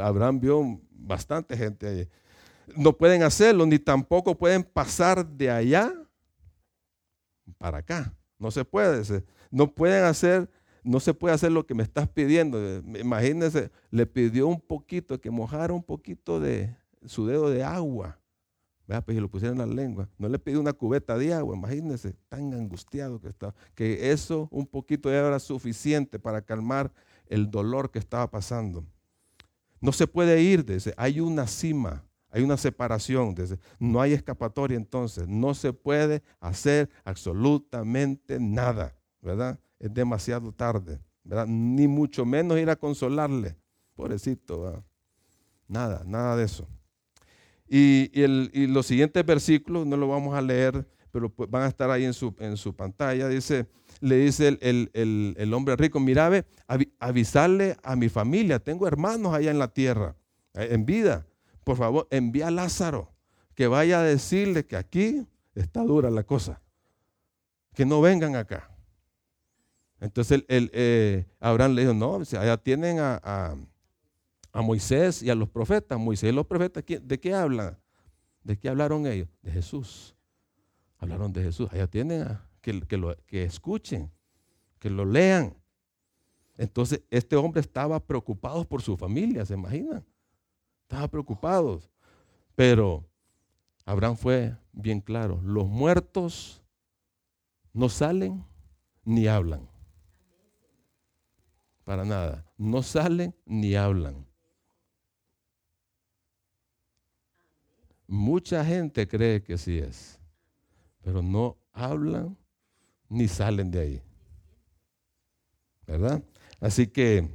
Abraham 0.00 0.40
vio 0.40 0.80
bastante 0.90 1.58
gente 1.58 1.86
allí, 1.86 2.08
no 2.74 2.96
pueden 2.96 3.22
hacerlo, 3.22 3.66
ni 3.66 3.78
tampoco 3.78 4.34
pueden 4.34 4.64
pasar 4.64 5.26
de 5.26 5.50
allá 5.50 5.92
para 7.58 7.78
acá. 7.78 8.14
No 8.38 8.50
se 8.50 8.64
puede, 8.64 9.02
no 9.50 9.70
pueden 9.70 10.04
hacer, 10.04 10.48
no 10.82 11.00
se 11.00 11.14
puede 11.14 11.34
hacer 11.34 11.52
lo 11.52 11.66
que 11.66 11.74
me 11.74 11.82
estás 11.82 12.08
pidiendo. 12.08 12.58
Imagínense, 12.98 13.70
le 13.90 14.06
pidió 14.06 14.46
un 14.46 14.60
poquito, 14.60 15.20
que 15.20 15.30
mojara 15.30 15.72
un 15.72 15.82
poquito 15.82 16.40
de 16.40 16.76
su 17.06 17.26
dedo 17.26 17.50
de 17.50 17.64
agua 17.64 18.20
pues 19.00 19.14
si 19.16 19.20
lo 19.20 19.28
pusieron 19.28 19.60
en 19.60 19.68
la 19.68 19.74
lengua. 19.74 20.08
No 20.18 20.28
le 20.28 20.38
pidió 20.38 20.60
una 20.60 20.72
cubeta 20.72 21.16
de 21.16 21.32
agua, 21.32 21.56
imagínense, 21.56 22.14
tan 22.28 22.52
angustiado 22.52 23.20
que 23.20 23.28
estaba. 23.28 23.54
Que 23.74 24.10
eso 24.10 24.48
un 24.50 24.66
poquito 24.66 25.10
era 25.12 25.38
suficiente 25.38 26.18
para 26.18 26.42
calmar 26.42 26.92
el 27.28 27.48
dolor 27.48 27.92
que 27.92 28.00
estaba 28.00 28.28
pasando. 28.28 28.84
No 29.80 29.92
se 29.92 30.08
puede 30.08 30.42
ir, 30.42 30.64
desde, 30.64 30.92
hay 30.96 31.20
una 31.20 31.46
cima, 31.46 32.04
hay 32.30 32.42
una 32.42 32.56
separación, 32.56 33.34
no 33.78 34.00
hay 34.00 34.12
escapatoria 34.12 34.76
entonces, 34.76 35.28
no 35.28 35.54
se 35.54 35.72
puede 35.72 36.22
hacer 36.40 36.90
absolutamente 37.04 38.38
nada, 38.40 38.94
¿verdad? 39.22 39.58
Es 39.80 39.92
demasiado 39.92 40.52
tarde, 40.52 41.00
¿verdad? 41.24 41.46
Ni 41.48 41.88
mucho 41.88 42.24
menos 42.24 42.58
ir 42.58 42.70
a 42.70 42.76
consolarle, 42.76 43.56
pobrecito, 43.96 44.84
nada, 45.66 46.02
nada 46.06 46.36
de 46.36 46.44
eso. 46.44 46.68
Y, 47.66 48.10
los 48.66 48.86
siguientes 48.86 49.24
versículos 49.24 49.86
no 49.86 49.96
lo 49.96 50.08
vamos 50.08 50.34
a 50.34 50.42
leer, 50.42 50.86
pero 51.12 51.32
van 51.48 51.62
a 51.62 51.68
estar 51.68 51.90
ahí 51.90 52.04
en 52.04 52.12
su, 52.12 52.74
pantalla. 52.74 53.28
Dice, 53.28 53.68
le 54.00 54.16
dice 54.16 54.58
el, 54.60 55.54
hombre 55.54 55.76
rico, 55.76 56.00
mira, 56.00 56.28
ve, 56.28 56.44
avisarle 56.98 57.76
a 57.82 57.96
mi 57.96 58.08
familia, 58.08 58.58
tengo 58.58 58.86
hermanos 58.86 59.32
allá 59.34 59.50
en 59.50 59.58
la 59.58 59.68
tierra, 59.68 60.16
eh, 60.54 60.68
en 60.72 60.84
vida. 60.84 61.26
Por 61.62 61.76
favor, 61.76 62.08
envía 62.10 62.48
a 62.48 62.50
Lázaro, 62.50 63.12
que 63.54 63.68
vaya 63.68 64.00
a 64.00 64.02
decirle 64.02 64.66
que 64.66 64.76
aquí 64.76 65.26
está 65.54 65.82
dura 65.82 66.10
la 66.10 66.24
cosa, 66.24 66.60
que 67.72 67.86
no 67.86 68.00
vengan 68.00 68.34
acá. 68.34 68.68
Entonces 70.00 70.44
el, 70.48 70.70
eh, 70.72 71.26
Abraham 71.38 71.74
le 71.74 71.82
dijo, 71.82 71.94
no, 71.94 72.16
allá 72.16 72.56
tienen 72.56 72.98
a 73.00 73.54
a 74.52 74.62
Moisés 74.62 75.22
y 75.22 75.30
a 75.30 75.34
los 75.34 75.48
profetas. 75.48 75.98
Moisés 75.98 76.30
y 76.30 76.34
los 76.34 76.46
profetas, 76.46 76.84
¿de 76.86 77.20
qué 77.20 77.34
hablan? 77.34 77.78
¿De 78.42 78.58
qué 78.58 78.68
hablaron 78.68 79.06
ellos? 79.06 79.28
De 79.42 79.52
Jesús. 79.52 80.14
Hablaron 80.98 81.32
de 81.32 81.42
Jesús. 81.42 81.68
Allá 81.72 81.86
tienen 81.86 82.26
que, 82.60 82.80
que, 82.82 82.96
lo, 82.96 83.16
que 83.26 83.44
escuchen, 83.44 84.10
que 84.78 84.90
lo 84.90 85.04
lean. 85.04 85.54
Entonces, 86.56 87.02
este 87.10 87.36
hombre 87.36 87.60
estaba 87.60 88.00
preocupado 88.00 88.64
por 88.64 88.82
su 88.82 88.96
familia, 88.96 89.46
¿se 89.46 89.54
imaginan? 89.54 90.04
Estaba 90.82 91.08
preocupado. 91.08 91.80
Pero 92.54 93.04
Abraham 93.86 94.16
fue 94.16 94.56
bien 94.72 95.00
claro, 95.00 95.40
los 95.42 95.66
muertos 95.66 96.62
no 97.72 97.88
salen 97.88 98.44
ni 99.04 99.26
hablan. 99.26 99.69
Para 101.84 102.04
nada. 102.04 102.44
No 102.56 102.82
salen 102.82 103.34
ni 103.44 103.74
hablan. 103.74 104.26
Mucha 108.06 108.64
gente 108.64 109.06
cree 109.06 109.42
que 109.42 109.56
sí 109.56 109.78
es, 109.78 110.18
pero 111.00 111.22
no 111.22 111.56
hablan, 111.72 112.36
ni 113.08 113.28
salen 113.28 113.70
de 113.70 113.78
ahí. 113.78 114.02
¿Verdad? 115.86 116.22
Así 116.60 116.88
que 116.88 117.28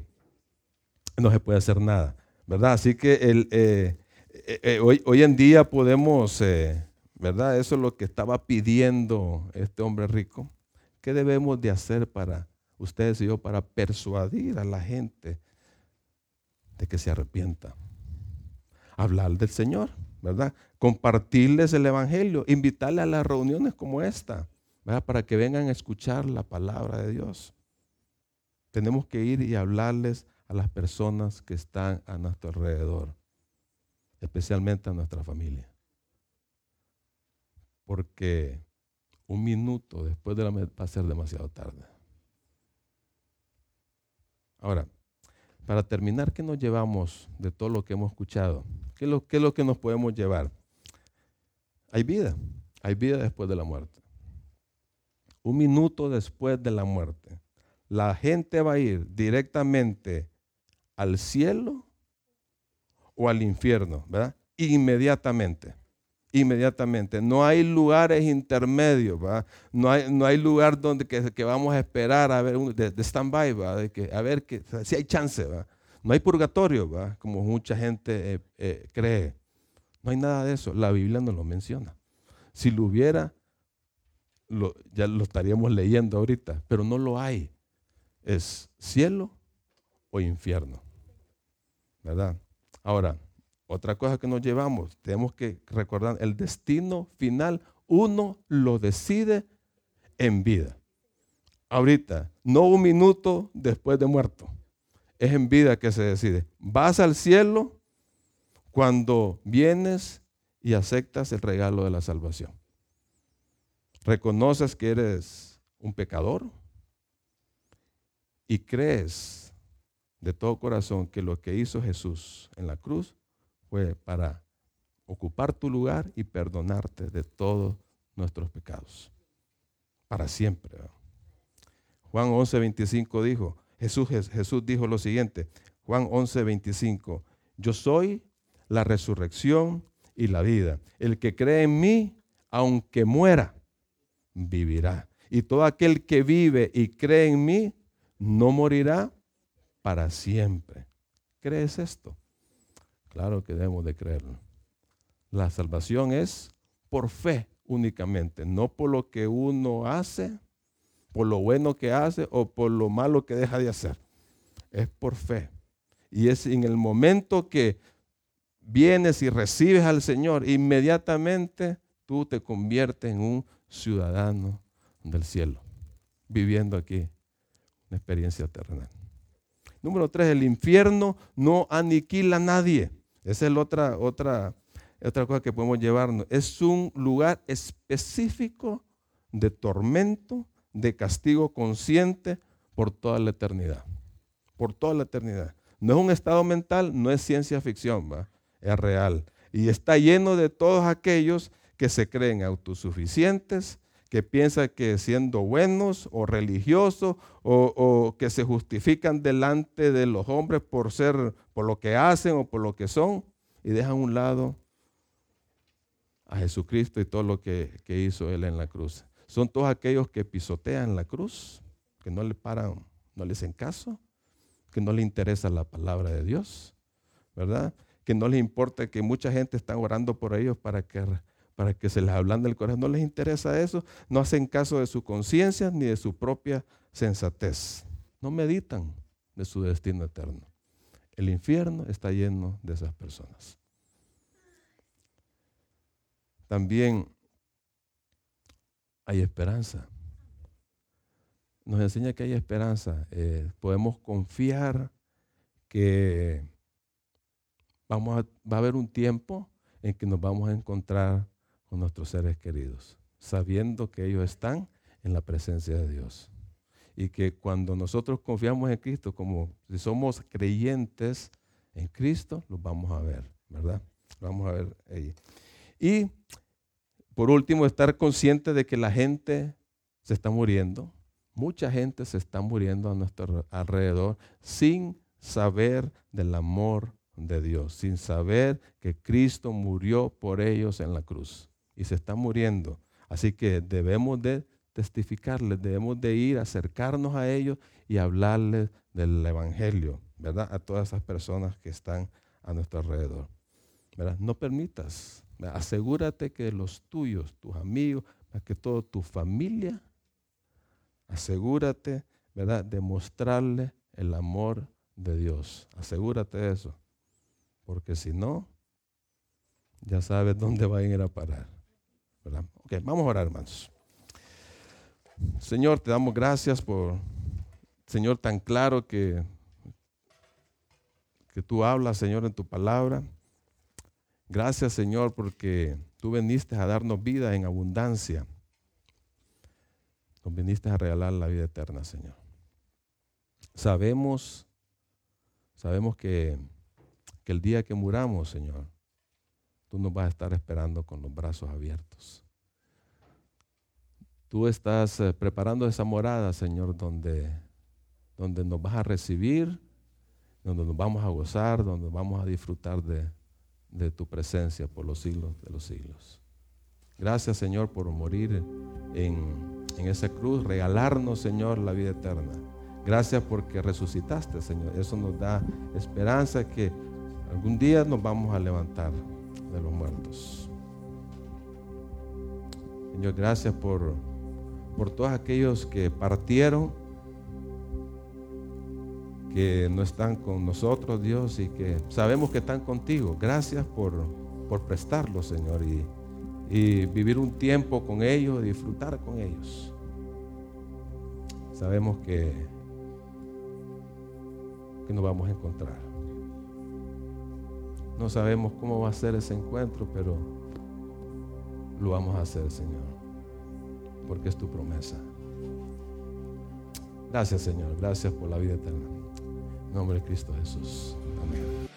no 1.18 1.32
se 1.32 1.40
puede 1.40 1.60
hacer 1.60 1.80
nada. 1.80 2.18
¿Verdad? 2.46 2.74
Así 2.74 2.96
que 2.96 3.14
eh, 3.14 3.48
eh, 3.52 3.98
eh, 4.64 4.80
hoy, 4.80 5.02
hoy, 5.06 5.24
en 5.24 5.36
día 5.36 5.70
podemos, 5.70 6.44
¿verdad? 7.16 7.58
Eso 7.58 7.76
es 7.76 7.82
lo 7.82 7.96
que 7.96 8.06
estaba 8.06 8.46
pidiendo 8.46 9.50
este 9.54 9.82
hombre 9.82 10.08
rico. 10.08 10.52
¿Qué 11.02 11.14
debemos 11.14 11.60
de 11.62 11.70
hacer 11.72 12.12
para 12.12 12.50
ustedes 12.78 13.22
y 13.22 13.26
yo 13.26 13.38
para 13.38 13.62
persuadir 13.62 14.60
a 14.60 14.64
la 14.64 14.82
gente 14.82 15.40
de 16.78 16.88
que 16.88 16.98
se 16.98 17.12
arrepienta? 17.12 17.76
Hablar 18.98 19.32
del 19.38 19.50
Señor, 19.50 19.90
¿verdad? 20.22 20.54
Compartirles 20.80 21.74
el 21.74 21.86
Evangelio, 21.86 22.46
invitarle 22.48 23.02
a 23.02 23.06
las 23.06 23.26
reuniones 23.26 23.74
como 23.74 24.02
esta, 24.02 24.48
¿verdad? 24.84 25.04
Para 25.04 25.26
que 25.26 25.36
vengan 25.36 25.68
a 25.68 25.72
escuchar 25.72 26.26
la 26.26 26.44
palabra 26.44 27.00
de 27.00 27.12
Dios. 27.12 27.54
Tenemos 28.72 29.06
que 29.06 29.24
ir 29.24 29.42
y 29.42 29.56
hablarles 29.56 30.26
a 30.48 30.54
las 30.54 30.70
personas 30.70 31.42
que 31.42 31.54
están 31.54 32.04
a 32.06 32.18
nuestro 32.18 32.50
alrededor, 32.50 33.16
especialmente 34.22 34.90
a 34.90 34.94
nuestra 34.94 35.24
familia. 35.24 35.70
Porque 37.86 38.62
un 39.28 39.44
minuto 39.44 40.04
después 40.04 40.38
de 40.38 40.44
la 40.44 40.50
va 40.52 40.68
a 40.78 40.88
ser 40.88 41.06
demasiado 41.06 41.50
tarde. 41.50 41.95
Ahora, 44.66 44.88
para 45.68 45.84
terminar, 45.84 46.34
¿qué 46.34 46.42
nos 46.42 46.58
llevamos 46.58 47.30
de 47.38 47.52
todo 47.52 47.70
lo 47.70 47.86
que 47.86 47.94
hemos 47.94 48.10
escuchado? 48.10 48.66
¿Qué 48.96 49.06
es 49.06 49.12
lo, 49.12 49.54
que 49.54 49.64
nos 49.64 49.78
podemos 49.78 50.16
llevar? 50.16 50.50
Hay 51.92 52.02
vida, 52.02 52.36
hay 52.82 52.96
vida 52.96 53.18
después 53.18 53.48
de 53.48 53.56
la 53.56 53.64
muerte. 53.64 54.02
Un 55.44 55.58
minuto 55.58 56.10
después 56.10 56.64
de 56.64 56.72
la 56.72 56.84
muerte, 56.84 57.40
la 57.90 58.16
gente 58.16 58.60
va 58.64 58.74
a 58.74 58.80
ir 58.80 59.06
directamente 59.14 60.28
al 60.96 61.20
cielo 61.20 61.86
o 63.14 63.30
al 63.30 63.44
infierno, 63.44 64.04
¿verdad? 64.10 64.36
Inmediatamente. 64.58 65.76
Inmediatamente. 66.36 67.22
No 67.22 67.46
hay 67.46 67.64
lugares 67.64 68.24
intermedios, 68.24 69.20
¿verdad? 69.20 69.46
No 69.72 69.90
hay, 69.90 70.12
no 70.12 70.26
hay 70.26 70.38
lugar 70.38 70.80
donde 70.80 71.06
que, 71.06 71.44
vamos 71.44 71.74
a 71.74 71.80
esperar 71.80 72.32
a 72.32 72.42
ver, 72.42 72.58
de, 72.58 72.92
de 72.92 73.04
stand-by, 73.04 73.54
¿verdad? 73.54 73.90
que, 73.90 74.10
a 74.12 74.22
ver 74.22 74.46
que, 74.46 74.64
si 74.84 74.96
hay 74.96 75.06
chance, 75.06 75.46
¿verdad? 75.46 75.68
No 76.04 76.14
hay 76.14 76.20
purgatorio, 76.20 76.90
¿verdad? 76.90 77.18
Como 77.20 77.42
mucha 77.42 77.76
gente 77.76 78.34
eh, 78.34 78.40
eh, 78.58 78.90
cree. 78.92 79.34
No 80.04 80.12
hay 80.12 80.18
nada 80.18 80.44
de 80.44 80.54
eso. 80.54 80.74
La 80.74 80.92
Biblia 80.92 81.22
no 81.22 81.32
lo 81.32 81.44
menciona. 81.44 81.96
Si 82.52 82.70
lo 82.70 82.84
hubiera, 82.84 83.34
ya 84.92 85.08
lo 85.08 85.24
estaríamos 85.24 85.72
leyendo 85.72 86.18
ahorita, 86.18 86.62
pero 86.68 86.84
no 86.84 86.98
lo 86.98 87.20
hay. 87.20 87.50
Es 88.24 88.70
cielo 88.78 89.32
o 90.12 90.20
infierno. 90.20 90.86
¿verdad? 92.06 92.36
Ahora, 92.84 93.18
otra 93.68 93.98
cosa 93.98 94.18
que 94.18 94.28
nos 94.28 94.42
llevamos, 94.42 94.98
tenemos 95.02 95.34
que 95.34 95.60
recordar, 95.68 96.18
el 96.20 96.38
destino 96.38 97.08
final 97.18 97.62
uno 97.88 98.38
lo 98.48 98.80
decide 98.80 99.46
en 100.18 100.44
vida. 100.44 100.78
Ahorita, 101.70 102.32
no 102.44 102.62
un 102.62 102.82
minuto 102.82 103.50
después 103.54 103.98
de 104.00 104.06
muerto, 104.06 104.50
es 105.18 105.34
en 105.34 105.50
vida 105.50 105.78
que 105.80 105.92
se 105.92 106.04
decide. 106.04 106.46
Vas 106.60 107.00
al 107.00 107.16
cielo 107.16 107.80
cuando 108.72 109.40
vienes 109.44 110.22
y 110.62 110.74
aceptas 110.74 111.32
el 111.32 111.42
regalo 111.42 111.84
de 111.84 111.90
la 111.90 112.02
salvación. 112.02 112.52
Reconoces 114.04 114.76
que 114.76 114.90
eres 114.90 115.60
un 115.80 115.94
pecador 115.94 116.50
y 118.48 118.60
crees 118.60 119.54
de 120.20 120.34
todo 120.34 120.60
corazón 120.60 121.08
que 121.08 121.22
lo 121.22 121.40
que 121.42 121.56
hizo 121.56 121.82
Jesús 121.82 122.50
en 122.56 122.68
la 122.68 122.78
cruz 122.78 123.16
fue 123.70 123.96
para 123.96 124.44
ocupar 125.06 125.54
tu 125.54 125.70
lugar 125.70 126.12
y 126.16 126.24
perdonarte 126.24 127.10
de 127.10 127.24
todos 127.24 127.78
nuestros 128.16 128.50
pecados. 128.50 129.12
Para 130.08 130.28
siempre. 130.28 130.78
Juan 132.12 132.30
11, 132.30 132.60
25 132.60 133.24
dijo, 133.24 133.58
Jesús, 133.80 134.10
Jesús 134.10 134.66
dijo 134.66 134.88
lo 134.88 134.98
siguiente, 134.98 135.50
Juan 135.84 136.08
11, 136.10 136.44
25, 136.44 137.24
yo 137.58 137.74
soy 137.74 138.24
la 138.68 138.84
resurrección 138.84 139.84
y 140.16 140.28
la 140.28 140.42
vida. 140.42 140.80
El 140.98 141.20
que 141.20 141.36
cree 141.36 141.64
en 141.64 141.80
mí, 141.80 142.16
aunque 142.50 143.06
muera, 143.06 143.56
vivirá. 144.34 145.10
Y 145.30 145.44
todo 145.44 145.66
aquel 145.66 146.06
que 146.06 146.24
vive 146.24 146.72
y 146.74 146.90
cree 146.90 147.28
en 147.28 147.44
mí, 147.44 147.74
no 148.18 148.52
morirá 148.52 149.14
para 149.82 150.10
siempre. 150.10 150.88
¿Crees 151.40 151.80
esto? 151.80 152.18
Claro 153.16 153.46
que 153.46 153.54
debemos 153.54 153.86
de 153.86 153.96
creerlo. 153.96 154.38
La 155.32 155.50
salvación 155.50 156.12
es 156.12 156.54
por 156.90 157.08
fe 157.08 157.48
únicamente, 157.66 158.46
no 158.46 158.68
por 158.68 158.90
lo 158.90 159.10
que 159.10 159.26
uno 159.26 159.88
hace, 159.88 160.38
por 161.14 161.26
lo 161.26 161.40
bueno 161.40 161.78
que 161.78 161.94
hace 161.94 162.28
o 162.30 162.52
por 162.52 162.70
lo 162.72 162.90
malo 162.90 163.26
que 163.26 163.36
deja 163.36 163.58
de 163.58 163.70
hacer. 163.70 163.98
Es 164.70 164.90
por 164.90 165.16
fe. 165.16 165.50
Y 166.12 166.28
es 166.28 166.46
en 166.46 166.66
el 166.66 166.76
momento 166.76 167.48
que 167.48 167.80
vienes 168.60 169.22
y 169.22 169.30
recibes 169.30 169.86
al 169.86 170.02
Señor, 170.02 170.46
inmediatamente 170.46 171.78
tú 172.06 172.26
te 172.26 172.42
conviertes 172.44 173.14
en 173.14 173.22
un 173.22 173.46
ciudadano 173.70 174.60
del 175.06 175.24
cielo, 175.24 175.62
viviendo 176.28 176.76
aquí 176.76 177.08
una 177.90 177.96
experiencia 177.96 178.46
terrenal. 178.50 178.90
Número 179.82 180.12
tres, 180.12 180.28
el 180.28 180.44
infierno 180.44 181.16
no 181.38 181.66
aniquila 181.70 182.36
a 182.36 182.40
nadie. 182.40 182.92
Esa 183.26 183.48
es 183.48 183.52
la 183.52 183.60
otra, 183.60 183.98
otra, 183.98 184.56
otra 185.02 185.26
cosa 185.26 185.42
que 185.42 185.52
podemos 185.52 185.80
llevarnos. 185.80 186.28
Es 186.30 186.62
un 186.62 186.92
lugar 186.96 187.42
específico 187.48 188.86
de 189.32 189.50
tormento, 189.50 190.48
de 190.72 190.96
castigo 190.96 191.52
consciente 191.54 192.38
por 192.76 192.92
toda 192.92 193.20
la 193.20 193.32
eternidad. 193.32 193.84
Por 194.56 194.74
toda 194.74 194.94
la 194.94 195.04
eternidad. 195.04 195.56
No 195.80 195.94
es 195.94 196.00
un 196.00 196.12
estado 196.12 196.44
mental, 196.44 196.92
no 196.94 197.12
es 197.12 197.22
ciencia 197.22 197.60
ficción, 197.60 198.10
¿va? 198.12 198.30
es 198.62 198.78
real. 198.78 199.26
Y 199.52 199.70
está 199.70 199.98
lleno 199.98 200.36
de 200.36 200.50
todos 200.50 200.86
aquellos 200.86 201.52
que 201.78 201.90
se 201.90 202.08
creen 202.08 202.44
autosuficientes, 202.44 203.80
que 204.16 204.24
piensan 204.24 204.70
que 204.70 204.98
siendo 204.98 205.42
buenos 205.42 206.08
o 206.10 206.26
religiosos 206.26 207.18
o, 207.44 208.16
que 208.18 208.30
se 208.30 208.46
justifican 208.46 209.22
delante 209.22 209.92
de 209.92 210.06
los 210.06 210.30
hombres 210.30 210.62
por 210.62 210.94
ser, 210.94 211.36
por 211.52 211.66
lo 211.66 211.82
que 211.82 211.98
hacen 211.98 212.32
o 212.38 212.48
por 212.48 212.62
lo 212.62 212.78
que 212.78 212.88
son, 212.88 213.26
y 213.62 213.72
dejan 213.72 213.92
a 213.92 213.96
un 213.96 214.14
lado 214.14 214.56
a 216.28 216.38
Jesucristo 216.38 217.02
y 217.02 217.06
todo 217.06 217.24
lo 217.24 217.42
que, 217.42 217.78
que 217.84 218.00
hizo 218.00 218.30
Él 218.30 218.46
en 218.46 218.58
la 218.58 218.68
cruz. 218.68 219.04
Son 219.28 219.50
todos 219.50 219.68
aquellos 219.68 220.08
que 220.08 220.24
pisotean 220.24 220.96
la 220.96 221.04
cruz, 221.04 221.62
que 222.00 222.10
no 222.10 222.24
le 222.24 222.36
paran, 222.36 222.86
no 223.16 223.26
le 223.26 223.34
hacen 223.34 223.52
caso, 223.52 224.00
que 224.72 224.80
no 224.80 224.94
le 224.94 225.02
interesa 225.02 225.50
la 225.50 225.66
palabra 225.66 226.10
de 226.10 226.24
Dios, 226.24 226.74
¿verdad? 227.36 227.74
Que 228.06 228.16
no 228.16 228.30
les 228.30 228.40
importa 228.40 228.90
que 228.90 229.02
mucha 229.02 229.30
gente 229.30 229.58
está 229.58 229.76
orando 229.76 230.18
por 230.18 230.36
ellos 230.36 230.56
para 230.56 230.84
que 230.84 231.06
para 231.56 231.74
que 231.74 231.90
se 231.90 232.02
les 232.02 232.12
hablan 232.12 232.44
del 232.44 232.56
corazón. 232.56 232.82
No 232.82 232.88
les 232.88 233.02
interesa 233.02 233.60
eso, 233.60 233.84
no 234.10 234.20
hacen 234.20 234.46
caso 234.48 234.80
de 234.80 234.88
su 234.88 235.04
conciencia 235.04 235.72
ni 235.72 235.86
de 235.86 235.98
su 235.98 236.16
propia 236.16 236.66
sensatez. 236.92 237.86
No 238.22 238.32
meditan 238.32 238.94
de 239.36 239.46
su 239.46 239.62
destino 239.62 240.06
eterno. 240.06 240.48
El 241.16 241.30
infierno 241.30 241.86
está 241.88 242.12
lleno 242.12 242.60
de 242.62 242.74
esas 242.74 242.94
personas. 242.94 243.58
También 246.48 247.08
hay 249.06 249.22
esperanza. 249.22 249.88
Nos 251.64 251.80
enseña 251.82 252.14
que 252.14 252.24
hay 252.24 252.34
esperanza. 252.34 253.08
Eh, 253.12 253.50
podemos 253.60 253.98
confiar 254.00 254.92
que 255.68 256.44
vamos 257.88 258.26
va 258.52 258.58
a 258.58 258.60
haber 258.60 258.76
un 258.76 258.88
tiempo 258.88 259.50
en 259.82 259.94
que 259.94 260.06
nos 260.06 260.20
vamos 260.20 260.50
a 260.50 260.52
encontrar 260.52 261.28
nuestros 261.78 262.10
seres 262.10 262.38
queridos, 262.38 262.98
sabiendo 263.18 263.90
que 263.92 264.06
ellos 264.06 264.24
están 264.24 264.68
en 265.04 265.14
la 265.14 265.22
presencia 265.22 265.76
de 265.76 265.88
Dios. 265.88 266.30
Y 266.96 267.10
que 267.10 267.34
cuando 267.34 267.76
nosotros 267.76 268.20
confiamos 268.22 268.72
en 268.72 268.78
Cristo, 268.78 269.14
como 269.14 269.52
si 269.70 269.78
somos 269.78 270.24
creyentes 270.30 271.32
en 271.74 271.88
Cristo, 271.88 272.44
los 272.48 272.62
vamos 272.62 272.92
a 272.92 273.00
ver, 273.00 273.30
¿verdad? 273.50 273.82
Vamos 274.20 274.48
a 274.48 274.54
ver 274.54 274.76
ahí. 274.90 275.14
Y 275.80 276.10
por 277.14 277.30
último, 277.30 277.66
estar 277.66 277.98
consciente 277.98 278.54
de 278.54 278.66
que 278.66 278.78
la 278.78 278.92
gente 278.92 279.56
se 280.04 280.14
está 280.14 280.30
muriendo. 280.30 280.92
Mucha 281.34 281.72
gente 281.72 282.06
se 282.06 282.18
está 282.18 282.42
muriendo 282.42 282.90
a 282.90 282.96
nuestro 282.96 283.46
alrededor 283.50 284.18
sin 284.42 285.02
saber 285.20 285.92
del 286.12 286.34
amor 286.36 286.94
de 287.16 287.42
Dios, 287.42 287.74
sin 287.74 287.98
saber 287.98 288.62
que 288.80 288.96
Cristo 288.96 289.52
murió 289.52 290.10
por 290.10 290.42
ellos 290.42 290.80
en 290.80 290.94
la 290.94 291.02
cruz 291.02 291.50
y 291.76 291.84
se 291.84 291.96
está 291.96 292.16
muriendo. 292.16 292.80
Así 293.10 293.34
que 293.34 293.62
debemos 293.62 294.22
de 294.22 294.46
testificarles, 294.74 295.62
debemos 295.62 296.00
de 296.00 296.16
ir, 296.16 296.38
acercarnos 296.38 297.16
a 297.16 297.32
ellos 297.32 297.58
y 297.88 297.98
hablarles 297.98 298.70
del 298.94 299.26
Evangelio, 299.26 300.02
¿verdad? 300.18 300.50
A 300.52 300.60
todas 300.60 300.90
esas 300.90 301.02
personas 301.02 301.58
que 301.58 301.70
están 301.70 302.10
a 302.44 302.54
nuestro 302.54 302.80
alrededor. 302.80 303.30
¿verdad? 303.96 304.18
No 304.20 304.36
permitas, 304.36 305.24
asegúrate 305.54 306.32
que 306.32 306.52
los 306.52 306.82
tuyos, 306.90 307.34
tus 307.40 307.56
amigos, 307.56 308.04
que 308.44 308.56
toda 308.56 308.82
tu 308.82 309.02
familia, 309.02 309.82
asegúrate, 311.08 312.04
¿verdad? 312.34 312.66
De 312.66 312.82
mostrarle 312.82 313.74
el 313.94 314.14
amor 314.14 314.68
de 314.96 315.18
Dios. 315.18 315.68
Asegúrate 315.78 316.38
de 316.38 316.52
eso. 316.52 316.78
Porque 317.64 317.96
si 317.96 318.14
no, 318.14 318.48
ya 319.82 320.02
sabes 320.02 320.38
dónde 320.38 320.66
van 320.66 320.84
a 320.84 320.88
ir 320.88 321.02
a 321.02 321.08
parar. 321.08 321.55
Ok, 322.26 322.74
vamos 322.82 323.06
a 323.06 323.10
orar, 323.10 323.28
hermanos. 323.28 323.72
Señor, 325.40 325.80
te 325.80 325.92
damos 325.92 326.14
gracias 326.14 326.62
por, 326.62 327.00
Señor, 327.86 328.18
tan 328.18 328.40
claro 328.40 328.88
que, 328.88 329.24
que 331.34 331.42
tú 331.42 331.64
hablas, 331.64 331.98
Señor, 331.98 332.26
en 332.26 332.34
tu 332.34 332.46
palabra. 332.46 333.04
Gracias, 334.28 334.74
Señor, 334.74 335.14
porque 335.14 335.78
tú 335.98 336.12
veniste 336.12 336.56
a 336.56 336.66
darnos 336.66 337.02
vida 337.04 337.36
en 337.36 337.46
abundancia. 337.46 338.26
Nos 340.24 340.34
viniste 340.34 340.70
a 340.70 340.78
regalar 340.78 341.14
la 341.14 341.28
vida 341.28 341.44
eterna, 341.44 341.84
Señor. 341.84 342.16
Sabemos, 343.54 344.48
sabemos 345.56 345.96
que, 345.96 346.38
que 347.24 347.32
el 347.32 347.42
día 347.42 347.64
que 347.64 347.76
muramos, 347.76 348.32
Señor, 348.32 348.66
tú 349.76 349.82
nos 349.82 349.92
vas 349.92 350.06
a 350.06 350.08
estar 350.08 350.32
esperando 350.32 350.84
con 350.84 351.02
los 351.02 351.14
brazos 351.14 351.50
abiertos. 351.50 352.24
Tú 354.30 354.48
estás 354.48 355.02
eh, 355.02 355.12
preparando 355.12 355.68
esa 355.68 355.84
morada, 355.84 356.32
Señor, 356.32 356.78
donde, 356.78 357.30
donde 358.18 358.46
nos 358.46 358.62
vas 358.62 358.76
a 358.76 358.84
recibir, 358.84 359.60
donde 360.46 360.64
nos 360.64 360.78
vamos 360.78 361.04
a 361.04 361.10
gozar, 361.10 361.62
donde 361.62 361.90
vamos 361.90 362.24
a 362.24 362.26
disfrutar 362.26 362.82
de, 362.82 363.12
tu 363.92 364.06
presencia 364.08 364.66
por 364.66 364.86
los 364.86 365.00
siglos 365.00 365.34
de 365.42 365.52
los 365.52 365.66
siglos. 365.66 366.22
Gracias, 366.98 367.36
Señor, 367.36 367.70
por 367.70 367.92
morir 367.92 368.42
en, 368.94 369.66
en 369.78 369.88
esa 369.90 370.08
cruz, 370.08 370.46
regalarnos, 370.46 371.20
Señor, 371.20 371.58
la 371.58 371.74
vida 371.74 371.90
eterna. 371.90 372.32
Gracias 372.86 373.22
porque 373.24 373.62
resucitaste, 373.62 374.42
Señor. 374.42 374.80
Eso 374.80 374.96
nos 374.96 375.20
da 375.20 375.44
esperanza 375.76 376.48
que 376.48 376.72
algún 377.30 377.60
día 377.60 377.84
nos 377.84 378.02
vamos 378.02 378.34
a 378.34 378.40
levantar 378.40 378.94
de 379.56 379.62
los 379.62 379.72
muertos. 379.72 380.50
Señor, 382.94 383.14
gracias 383.14 383.54
por 383.54 383.96
por 384.76 384.90
todos 384.90 385.12
aquellos 385.12 385.66
que 385.66 385.90
partieron, 385.90 386.72
que 389.34 389.70
no 389.70 389.82
están 389.82 390.16
con 390.16 390.46
nosotros, 390.46 391.02
Dios, 391.02 391.40
y 391.40 391.50
que 391.50 391.78
sabemos 391.90 392.30
que 392.30 392.40
están 392.40 392.62
contigo. 392.62 393.18
Gracias 393.20 393.66
por, 393.66 393.94
por 394.48 394.62
prestarlo, 394.62 395.22
Señor, 395.22 395.62
y, 395.64 395.86
y 396.50 396.86
vivir 396.86 397.18
un 397.18 397.32
tiempo 397.32 397.86
con 397.86 398.02
ellos, 398.02 398.42
disfrutar 398.42 399.00
con 399.00 399.20
ellos. 399.20 399.74
Sabemos 401.54 401.98
que, 402.06 402.34
que 404.88 404.94
nos 404.94 405.04
vamos 405.04 405.28
a 405.28 405.32
encontrar. 405.32 405.85
No 408.00 408.10
sabemos 408.10 408.54
cómo 408.60 408.82
va 408.82 408.90
a 408.90 408.94
ser 408.94 409.16
ese 409.16 409.34
encuentro, 409.34 409.88
pero 409.94 410.18
lo 411.80 411.92
vamos 411.92 412.16
a 412.16 412.22
hacer, 412.22 412.50
Señor 412.52 412.96
porque 414.08 414.30
es 414.30 414.36
tu 414.36 414.48
promesa. 414.50 414.98
Gracias 417.12 417.42
Señor, 417.42 417.76
gracias 417.80 418.12
por 418.14 418.30
la 418.30 418.38
vida 418.38 418.54
eterna. 418.54 418.86
En 419.68 419.74
nombre 419.74 420.00
de 420.00 420.06
Cristo 420.06 420.34
Jesús. 420.34 420.98
Amén. 421.22 421.75